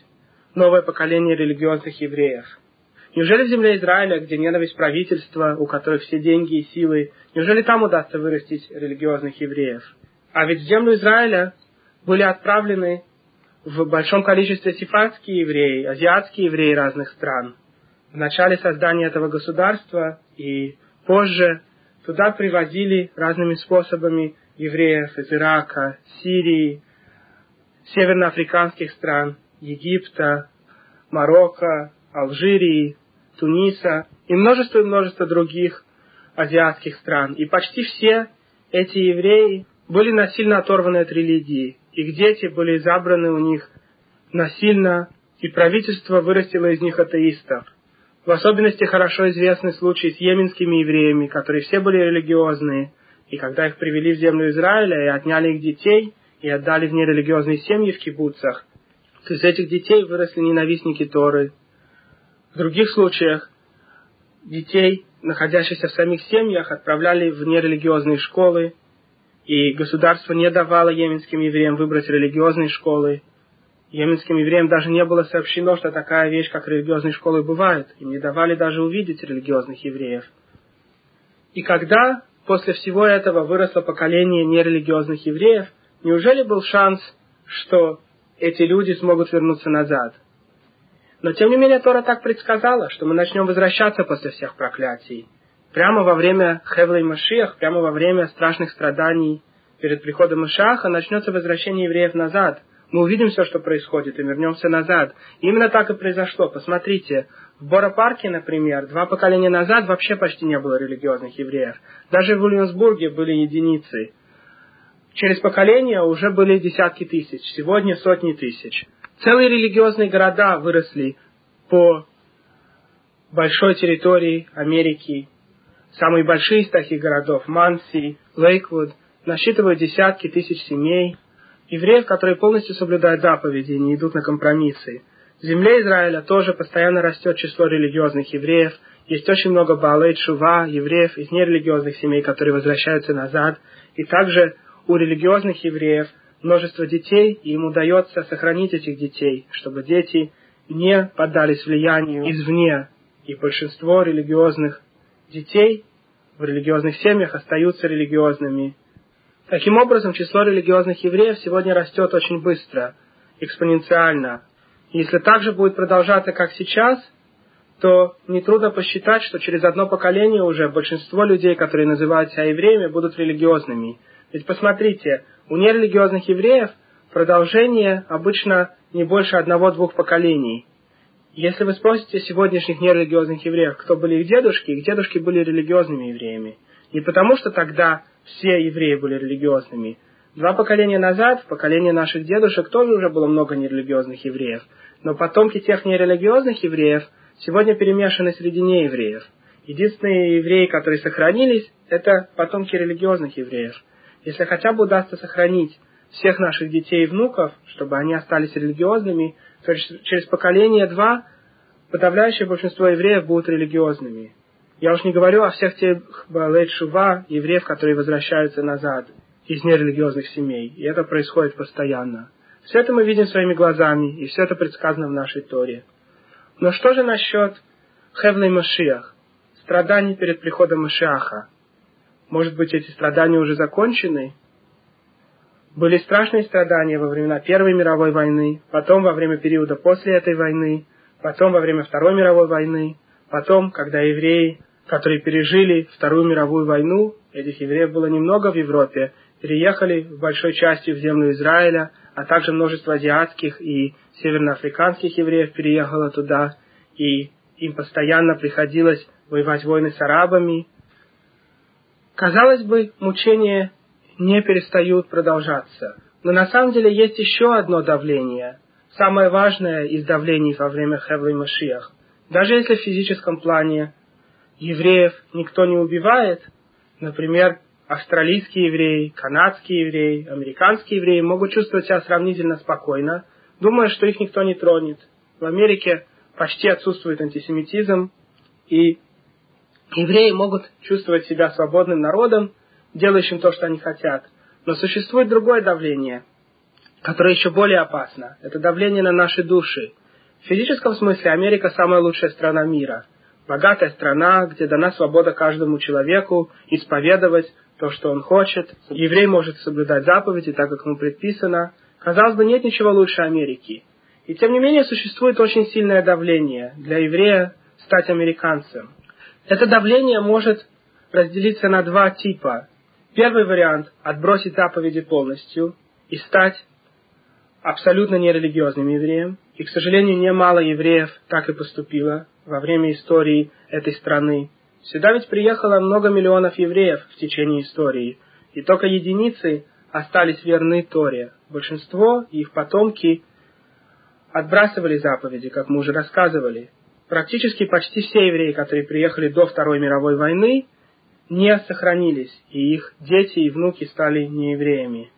новое 0.54 0.82
поколение 0.82 1.36
религиозных 1.36 2.00
евреев? 2.02 2.46
Неужели 3.14 3.44
в 3.44 3.50
земле 3.50 3.76
Израиля, 3.76 4.20
где 4.20 4.38
ненависть 4.38 4.76
правительства, 4.76 5.56
у 5.58 5.66
которых 5.66 6.02
все 6.04 6.20
деньги 6.20 6.60
и 6.60 6.64
силы, 6.74 7.12
неужели 7.36 7.62
там 7.62 7.84
удастся 7.84 8.18
вырастить 8.18 8.70
религиозных 8.72 9.40
евреев? 9.42 9.84
А 10.32 10.46
ведь 10.46 10.62
в 10.62 10.68
землю 10.68 10.94
Израиля 10.94 11.54
были 12.06 12.22
отправлены 12.22 13.04
в 13.66 13.84
большом 13.86 14.24
количестве 14.24 14.74
сифатские 14.74 15.42
евреи, 15.42 15.86
азиатские 15.86 16.48
евреи 16.48 16.74
разных 16.74 17.10
стран. 17.10 17.56
В 18.14 18.18
начале 18.18 18.58
создания 18.58 19.08
этого 19.08 19.28
государства 19.28 20.20
и 20.38 20.78
позже 21.06 21.62
туда 22.06 22.32
привозили 22.32 23.12
разными 23.16 23.56
способами 23.56 24.36
евреев 24.58 25.18
из 25.18 25.32
Ирака, 25.32 25.98
Сирии, 26.22 26.82
северноафриканских 27.94 28.92
стран, 28.92 29.38
Египта, 29.60 30.50
Марокко, 31.10 31.92
Алжирии, 32.14 32.98
Туниса 33.42 34.08
и 34.28 34.36
множество 34.36 34.80
и 34.80 34.84
множество 34.84 35.26
других 35.26 35.84
азиатских 36.36 36.96
стран. 36.98 37.34
И 37.34 37.46
почти 37.46 37.84
все 37.84 38.28
эти 38.72 39.00
евреи 39.00 39.66
были 39.90 40.12
насильно 40.12 40.60
оторваны 40.60 40.98
от 40.98 41.12
религии. 41.12 41.78
Их 41.92 42.16
дети 42.16 42.46
были 42.46 42.78
забраны 42.78 43.32
у 43.32 43.40
них 43.40 43.68
насильно, 44.32 45.10
и 45.40 45.48
правительство 45.48 46.22
вырастило 46.22 46.68
из 46.68 46.82
них 46.82 47.00
атеистов. 47.00 47.66
В 48.26 48.32
особенности 48.32 48.84
хорошо 48.84 49.30
известны 49.32 49.74
случаи 49.74 50.10
с 50.10 50.22
йеменскими 50.22 50.76
евреями, 50.76 51.26
которые 51.26 51.64
все 51.64 51.80
были 51.80 51.98
религиозные, 51.98 52.94
и 53.30 53.38
когда 53.38 53.66
их 53.66 53.78
привели 53.78 54.14
в 54.14 54.20
землю 54.20 54.52
Израиля 54.52 55.04
и 55.04 55.08
отняли 55.08 55.54
их 55.54 55.62
детей, 55.62 56.14
и 56.42 56.50
отдали 56.50 56.88
в 56.88 56.94
нерелигиозные 56.94 57.58
семьи 57.58 57.92
в 57.92 57.98
кибуцах, 57.98 58.66
то 59.28 59.34
из 59.34 59.44
этих 59.44 59.68
детей 59.68 60.04
выросли 60.04 60.42
ненавистники 60.42 61.06
Торы, 61.06 61.54
в 62.54 62.58
других 62.58 62.90
случаях 62.92 63.50
детей, 64.44 65.06
находящихся 65.22 65.88
в 65.88 65.92
самих 65.92 66.22
семьях, 66.24 66.72
отправляли 66.72 67.30
в 67.30 67.46
нерелигиозные 67.46 68.18
школы, 68.18 68.74
и 69.46 69.74
государство 69.74 70.34
не 70.34 70.50
давало 70.52 70.90
йеменским 70.90 71.40
евреям 71.40 71.76
выбрать 71.76 72.08
религиозные 72.08 72.70
школы. 72.70 73.22
Йеменским 73.92 74.38
евреям 74.38 74.70
даже 74.70 74.90
не 74.90 75.04
было 75.04 75.24
сообщено, 75.24 75.76
что 75.78 75.92
такая 75.92 76.30
вещь, 76.30 76.50
как 76.52 76.68
религиозные 76.68 77.14
школы, 77.14 77.44
бывает. 77.44 77.88
Им 78.00 78.12
не 78.12 78.20
давали 78.20 78.56
даже 78.56 78.82
увидеть 78.82 79.24
религиозных 79.24 79.84
евреев. 79.84 80.24
И 81.54 81.62
когда 81.62 82.22
после 82.46 82.74
всего 82.74 83.06
этого 83.06 83.46
выросло 83.46 83.82
поколение 83.82 84.46
нерелигиозных 84.46 85.26
евреев, 85.26 85.68
неужели 86.04 86.44
был 86.44 86.62
шанс, 86.62 87.02
что 87.46 88.00
эти 88.40 88.64
люди 88.64 88.94
смогут 88.94 89.32
вернуться 89.34 89.70
назад? 89.70 90.16
Но 91.22 91.34
тем 91.34 91.50
не 91.50 91.58
менее 91.58 91.80
Тора 91.80 92.02
так 92.02 92.24
предсказала, 92.24 92.90
что 92.90 93.06
мы 93.06 93.14
начнем 93.14 93.46
возвращаться 93.46 94.04
после 94.04 94.32
всех 94.32 94.56
проклятий. 94.56 95.28
Прямо 95.74 96.04
во 96.04 96.16
время 96.16 96.62
Хевлей 96.66 97.04
Машиах, 97.04 97.58
прямо 97.58 97.80
во 97.80 97.92
время 97.92 98.28
страшных 98.28 98.72
страданий 98.72 99.44
перед 99.80 100.02
приходом 100.02 100.42
Машаха 100.42 100.90
начнется 100.90 101.32
возвращение 101.32 101.86
евреев 101.86 102.14
назад. 102.14 102.62
Мы 102.92 103.04
увидим 103.04 103.30
все, 103.30 103.46
что 103.46 103.60
происходит, 103.60 104.20
и 104.20 104.24
вернемся 104.24 104.68
назад. 104.68 105.16
И 105.40 105.48
именно 105.48 105.70
так 105.70 105.90
и 105.90 105.94
произошло. 105.94 106.50
Посмотрите, 106.50 107.28
в 107.60 107.70
Бора-парке, 107.70 108.30
например, 108.30 108.88
два 108.88 109.06
поколения 109.06 109.50
назад 109.50 109.88
вообще 109.88 110.18
почти 110.18 110.46
не 110.46 110.60
было 110.60 110.78
религиозных 110.78 111.38
евреев. 111.40 111.76
Даже 112.12 112.36
в 112.36 112.44
Ульясбурге 112.44 113.12
были 113.12 113.32
единицы. 113.32 114.12
Через 115.14 115.40
поколение 115.40 116.04
уже 116.04 116.32
были 116.32 116.58
десятки 116.58 117.06
тысяч, 117.06 117.42
сегодня 117.56 117.96
сотни 117.96 118.34
тысяч. 118.34 118.86
Целые 119.24 119.50
религиозные 119.50 120.10
города 120.10 120.58
выросли 120.58 121.16
по 121.70 122.08
большой 123.32 123.76
территории 123.76 124.48
Америки. 124.56 125.30
Самые 125.94 126.24
большие 126.24 126.62
из 126.62 126.70
таких 126.70 127.02
городов, 127.02 127.48
Манси, 127.48 128.18
Лейквуд, 128.36 128.94
насчитывают 129.26 129.78
десятки 129.78 130.28
тысяч 130.28 130.60
семей, 130.64 131.18
евреев, 131.68 132.06
которые 132.08 132.36
полностью 132.36 132.74
соблюдают 132.76 133.22
заповеди 133.22 133.74
и 133.74 133.80
не 133.80 133.96
идут 133.96 134.16
на 134.16 134.22
компромиссы. 134.22 135.04
В 135.40 135.44
земле 135.46 135.82
Израиля 135.82 136.22
тоже 136.22 136.54
постоянно 136.54 137.04
растет 137.04 137.38
число 137.38 137.68
религиозных 137.68 138.34
евреев. 138.34 138.74
Есть 139.06 139.30
очень 139.30 139.52
много 139.52 139.76
Баалей 139.76 140.16
Шува, 140.16 140.66
евреев 140.68 141.16
из 141.18 141.32
нерелигиозных 141.32 141.96
семей, 141.98 142.24
которые 142.24 142.56
возвращаются 142.56 143.14
назад. 143.14 143.60
И 143.96 144.04
также 144.04 144.56
у 144.88 144.96
религиозных 144.96 145.64
евреев 145.64 146.08
множество 146.44 146.88
детей, 146.88 147.40
и 147.44 147.54
им 147.54 147.66
удается 147.66 148.24
сохранить 148.24 148.74
этих 148.74 148.98
детей, 148.98 149.48
чтобы 149.52 149.84
дети 149.84 150.32
не 150.70 151.12
поддались 151.16 151.66
влиянию 151.66 152.30
извне. 152.30 152.90
И 153.26 153.36
большинство 153.36 154.02
религиозных 154.04 154.82
детей 155.32 155.86
в 156.38 156.44
религиозных 156.44 156.96
семьях 156.98 157.36
остаются 157.36 157.88
религиозными. 157.88 158.76
Таким 159.48 159.78
образом, 159.78 160.14
число 160.14 160.44
религиозных 160.44 161.04
евреев 161.04 161.38
сегодня 161.40 161.74
растет 161.74 162.14
очень 162.14 162.42
быстро, 162.42 162.96
экспоненциально. 163.40 164.44
Если 164.92 165.20
так 165.20 165.44
же 165.44 165.52
будет 165.52 165.76
продолжаться, 165.76 166.32
как 166.32 166.52
сейчас, 166.54 167.00
то 167.82 168.16
нетрудно 168.28 168.70
посчитать, 168.70 169.24
что 169.24 169.40
через 169.40 169.64
одно 169.64 169.88
поколение 169.88 170.44
уже 170.44 170.70
большинство 170.70 171.24
людей, 171.24 171.56
которые 171.56 171.88
называют 171.88 172.32
себя 172.32 172.44
евреями, 172.44 172.88
будут 172.88 173.18
религиозными. 173.18 174.00
Ведь 174.34 174.46
посмотрите, 174.46 175.26
у 175.50 175.58
нерелигиозных 175.58 176.28
евреев 176.30 176.70
продолжение 177.12 178.06
обычно 178.08 178.76
не 178.94 179.04
больше 179.04 179.36
одного-двух 179.36 179.94
поколений. 179.94 180.66
Если 181.34 181.64
вы 181.64 181.74
спросите 181.74 182.20
сегодняшних 182.20 182.80
нерелигиозных 182.82 183.46
евреев, 183.46 183.78
кто 183.78 183.96
были 183.96 184.16
их 184.16 184.28
дедушки, 184.28 184.72
их 184.72 184.86
дедушки 184.86 185.18
были 185.18 185.40
религиозными 185.44 186.08
евреями. 186.08 186.58
Не 186.94 187.02
потому, 187.02 187.38
что 187.38 187.52
тогда 187.52 188.04
все 188.24 188.66
евреи 188.66 188.96
были 188.96 189.16
религиозными. 189.16 189.98
Два 190.36 190.54
поколения 190.54 191.00
назад, 191.00 191.42
в 191.42 191.48
поколении 191.48 191.92
наших 191.92 192.24
дедушек, 192.24 192.70
тоже 192.70 192.94
уже 192.94 193.10
было 193.10 193.28
много 193.28 193.56
нерелигиозных 193.56 194.24
евреев. 194.24 194.62
Но 195.04 195.16
потомки 195.16 195.60
тех 195.60 195.84
нерелигиозных 195.84 196.64
евреев 196.64 197.04
сегодня 197.40 197.76
перемешаны 197.76 198.32
среди 198.34 198.62
неевреев. 198.62 199.26
Единственные 199.66 200.38
евреи, 200.38 200.68
которые 200.68 201.00
сохранились, 201.00 201.70
это 201.90 202.30
потомки 202.38 202.76
религиозных 202.76 203.36
евреев– 203.36 203.74
если 204.24 204.46
хотя 204.46 204.74
бы 204.74 204.84
удастся 204.84 205.18
сохранить 205.18 205.78
всех 206.12 206.40
наших 206.40 206.70
детей 206.70 207.04
и 207.04 207.08
внуков, 207.08 207.54
чтобы 207.68 207.98
они 207.98 208.14
остались 208.14 208.56
религиозными, 208.56 209.36
то 209.66 209.74
через 209.76 210.26
поколение 210.26 210.88
два 210.88 211.26
подавляющее 211.92 212.48
большинство 212.48 212.88
евреев 212.88 213.26
будут 213.26 213.50
религиозными. 213.50 214.34
Я 214.80 214.94
уж 214.94 215.04
не 215.04 215.12
говорю 215.12 215.44
о 215.44 215.52
всех 215.52 215.76
тех 215.76 216.26
Балет 216.30 216.70
Шува, 216.72 217.26
евреев, 217.30 217.64
которые 217.66 217.96
возвращаются 217.96 218.64
назад 218.64 219.08
из 219.46 219.64
нерелигиозных 219.64 220.28
семей. 220.30 220.74
И 220.76 220.84
это 220.84 221.04
происходит 221.04 221.56
постоянно. 221.56 222.32
Все 222.64 222.80
это 222.80 222.94
мы 222.94 223.04
видим 223.04 223.28
своими 223.28 223.54
глазами, 223.54 224.20
и 224.20 224.28
все 224.28 224.44
это 224.44 224.56
предсказано 224.56 225.08
в 225.08 225.12
нашей 225.12 225.42
Торе. 225.42 225.84
Но 226.60 226.72
что 226.72 226.94
же 226.94 227.04
насчет 227.04 227.62
Хевлей 228.14 228.50
Машиах, 228.50 229.16
страданий 229.64 230.16
перед 230.16 230.42
приходом 230.42 230.82
Машиаха? 230.82 231.48
Может 232.32 232.56
быть, 232.56 232.74
эти 232.74 232.90
страдания 232.92 233.38
уже 233.38 233.56
закончены? 233.56 234.34
Были 235.76 235.98
страшные 235.98 236.44
страдания 236.44 236.98
во 236.98 237.10
времена 237.10 237.40
Первой 237.40 237.74
мировой 237.74 238.12
войны, 238.12 238.62
потом 238.72 239.04
во 239.04 239.12
время 239.14 239.38
периода 239.38 239.76
после 239.76 240.16
этой 240.16 240.36
войны, 240.36 240.86
потом 241.22 241.52
во 241.52 241.60
время 241.60 241.84
Второй 241.84 242.16
мировой 242.16 242.48
войны, 242.48 242.96
потом, 243.30 243.72
когда 243.72 244.00
евреи, 244.00 244.62
которые 244.88 245.20
пережили 245.20 245.90
Вторую 245.98 246.24
мировую 246.26 246.66
войну, 246.66 247.16
этих 247.34 247.60
евреев 247.60 247.92
было 247.92 248.06
немного 248.06 248.52
в 248.52 248.56
Европе, 248.56 249.12
переехали 249.42 250.04
в 250.04 250.20
большой 250.20 250.54
части 250.54 250.92
в 250.92 251.00
землю 251.00 251.32
Израиля, 251.32 251.92
а 252.16 252.24
также 252.24 252.54
множество 252.54 252.94
азиатских 252.94 253.62
и 253.62 253.94
северноафриканских 254.22 255.18
евреев 255.18 255.52
переехало 255.52 256.12
туда, 256.12 256.56
и 256.96 257.32
им 257.58 257.74
постоянно 257.74 258.36
приходилось 258.36 259.06
воевать 259.30 259.66
войны 259.66 259.92
с 259.92 260.02
арабами, 260.02 260.68
Казалось 262.22 262.62
бы, 262.62 262.94
мучения 263.00 263.72
не 264.20 264.44
перестают 264.44 265.10
продолжаться. 265.10 265.96
Но 266.22 266.32
на 266.32 266.46
самом 266.46 266.72
деле 266.72 266.94
есть 266.96 267.18
еще 267.18 267.52
одно 267.52 267.82
давление, 267.82 268.60
самое 268.92 269.30
важное 269.30 269.86
из 269.86 270.06
давлений 270.06 270.54
во 270.54 270.70
время 270.70 271.00
Хевлы 271.00 271.34
Машиах. 271.34 271.92
Даже 272.30 272.54
если 272.54 272.76
в 272.76 272.82
физическом 272.82 273.42
плане 273.42 273.96
евреев 274.60 275.14
никто 275.34 275.66
не 275.66 275.78
убивает, 275.78 276.48
например, 277.00 277.58
австралийский 277.88 278.66
еврей, 278.68 279.10
канадский 279.16 279.88
еврей, 279.88 280.28
американский 280.30 280.98
еврей 280.98 281.24
могут 281.24 281.50
чувствовать 281.54 281.88
себя 281.88 282.02
сравнительно 282.02 282.58
спокойно, 282.58 283.26
думая, 283.60 283.90
что 283.90 284.06
их 284.06 284.20
никто 284.20 284.44
не 284.44 284.54
тронет. 284.54 285.00
В 285.40 285.46
Америке 285.46 286.06
почти 286.38 286.70
отсутствует 286.70 287.20
антисемитизм, 287.20 288.12
и 288.68 289.00
евреи 289.96 290.32
могут 290.32 290.64
чувствовать 290.82 291.26
себя 291.26 291.52
свободным 291.52 292.02
народом, 292.02 292.54
делающим 292.94 293.40
то, 293.40 293.52
что 293.52 293.68
они 293.68 293.78
хотят. 293.78 294.26
Но 294.66 294.76
существует 294.76 295.28
другое 295.28 295.62
давление, 295.62 296.24
которое 297.02 297.34
еще 297.34 297.50
более 297.50 297.80
опасно. 297.80 298.38
Это 298.42 298.60
давление 298.60 299.04
на 299.04 299.12
наши 299.12 299.44
души. 299.44 299.94
В 300.42 300.48
физическом 300.48 300.94
смысле 300.96 301.32
Америка 301.32 301.70
самая 301.70 302.02
лучшая 302.02 302.32
страна 302.32 302.64
мира. 302.64 303.06
Богатая 303.48 303.90
страна, 303.92 304.46
где 304.48 304.68
дана 304.68 304.92
свобода 304.92 305.34
каждому 305.34 305.78
человеку 305.80 306.52
исповедовать 306.68 307.52
то, 307.78 307.90
что 307.90 308.12
он 308.12 308.22
хочет. 308.22 308.74
Еврей 308.90 309.26
может 309.26 309.58
соблюдать 309.58 310.06
заповеди 310.06 310.54
так, 310.54 310.70
как 310.70 310.86
ему 310.86 310.98
предписано. 310.98 311.74
Казалось 312.00 312.36
бы, 312.36 312.46
нет 312.46 312.64
ничего 312.64 312.92
лучше 312.92 313.22
Америки. 313.22 313.84
И 314.28 314.36
тем 314.36 314.54
не 314.54 314.60
менее 314.60 314.84
существует 314.84 315.40
очень 315.40 315.66
сильное 315.68 316.04
давление 316.04 316.74
для 316.78 317.00
еврея 317.00 317.56
стать 317.80 318.10
американцем. 318.10 318.92
Это 319.48 319.66
давление 319.66 320.22
может 320.22 320.66
разделиться 321.12 321.68
на 321.68 321.84
два 321.84 322.12
типа. 322.12 322.68
Первый 323.16 323.46
вариант– 323.46 323.92
отбросить 324.04 324.56
заповеди 324.56 325.02
полностью 325.02 325.76
и 326.10 326.18
стать 326.18 326.56
абсолютно 327.62 328.16
нерелигиозным 328.16 328.88
евреем. 328.88 329.38
И, 329.56 329.64
к 329.64 329.70
сожалению, 329.70 330.18
немало 330.18 330.60
евреев 330.60 331.10
так 331.28 331.50
и 331.50 331.54
поступило 331.54 332.28
во 332.46 332.60
время 332.60 332.92
истории 332.92 333.52
этой 333.70 333.94
страны. 333.94 334.50
Сюда 334.84 335.14
ведь 335.14 335.28
приехало 335.28 335.80
много 335.80 336.10
миллионов 336.10 336.58
евреев 336.58 337.06
в 337.12 337.16
течение 337.18 337.62
истории, 337.62 338.18
и 338.54 338.62
только 338.62 338.88
единицы 338.88 339.66
остались 339.92 340.44
верны 340.44 340.84
Торе. 340.90 341.34
Большинство 341.50 342.26
и 342.32 342.40
их 342.40 342.52
потомки 342.52 343.24
отбрасывали 344.32 344.98
заповеди, 344.98 345.50
как 345.50 345.70
мы 345.70 345.80
уже 345.80 345.92
рассказывали. 345.92 346.72
Практически 347.12 347.66
почти 347.66 348.00
все 348.00 348.28
евреи, 348.28 348.54
которые 348.54 348.88
приехали 348.88 349.28
до 349.28 349.46
Второй 349.46 349.80
мировой 349.80 350.16
войны, 350.16 350.68
не 351.28 351.60
сохранились, 351.68 352.32
и 352.52 352.76
их 352.76 352.94
дети 353.02 353.40
и 353.40 353.50
внуки 353.50 353.84
стали 353.84 354.24
неевреями. 354.24 355.12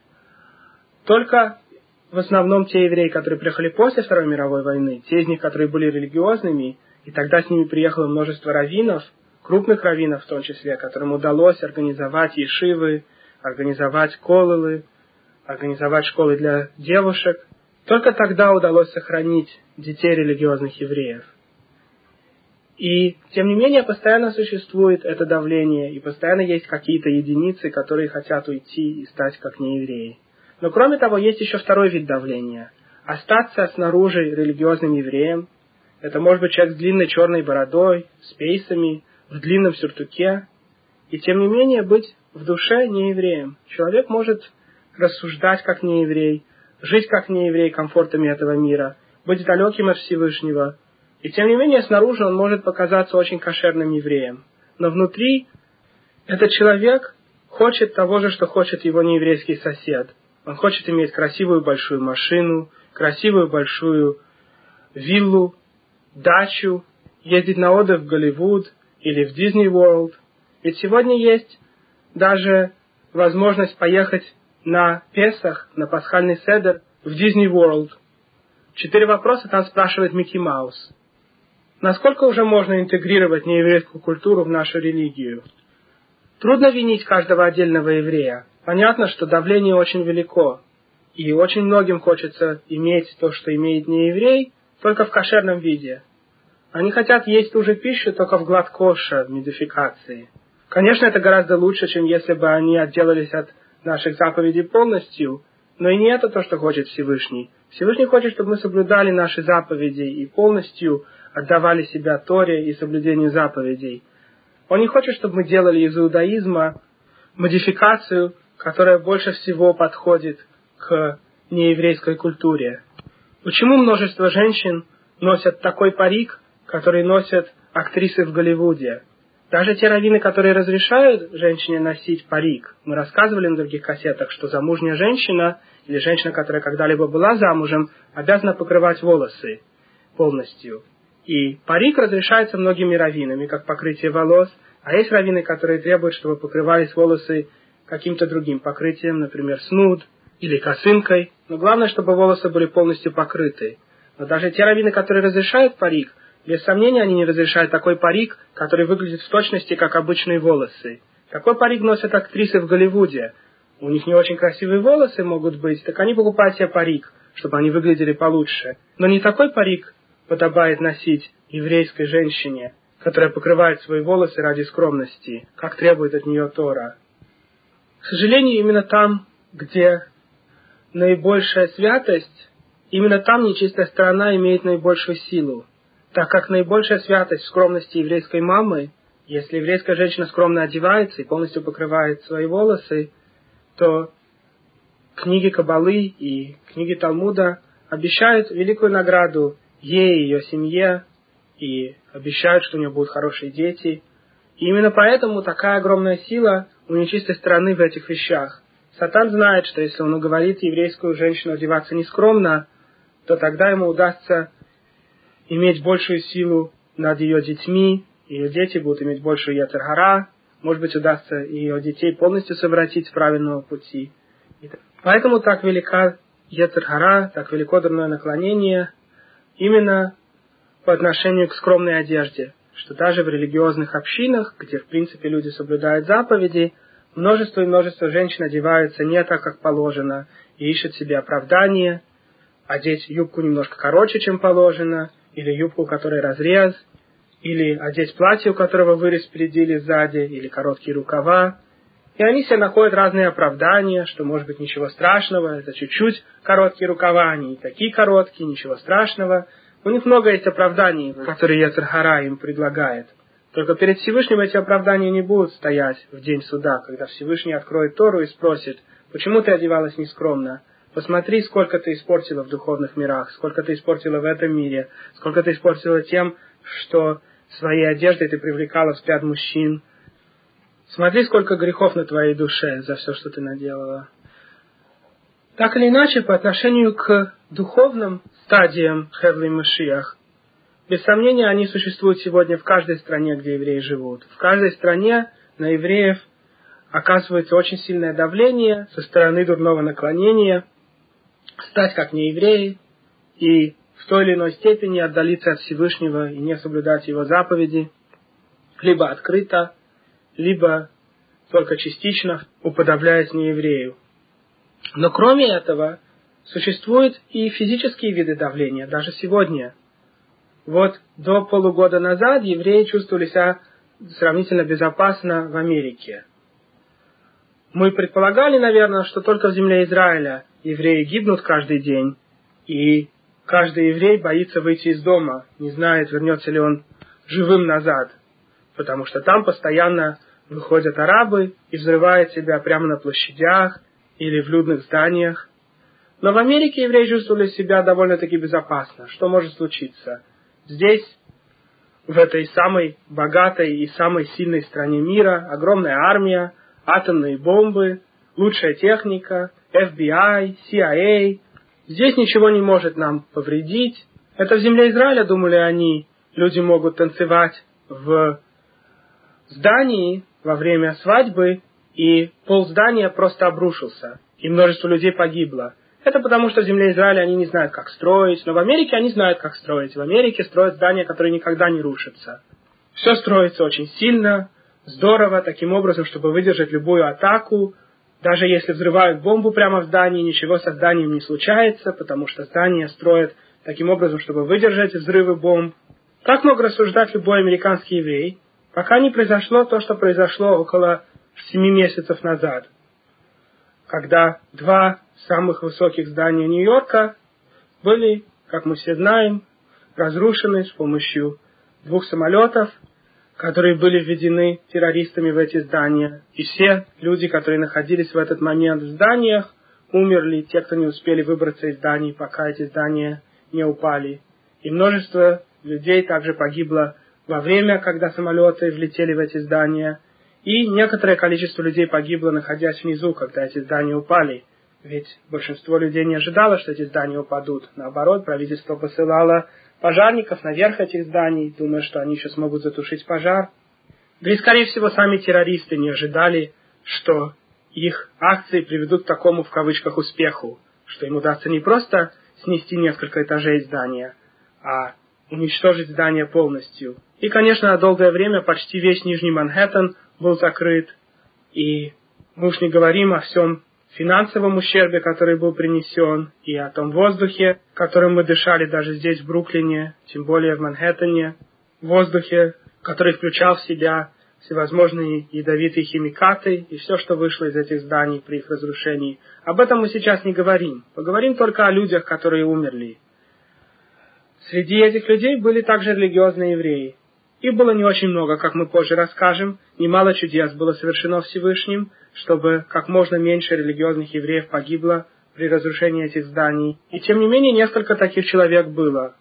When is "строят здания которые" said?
380.44-381.32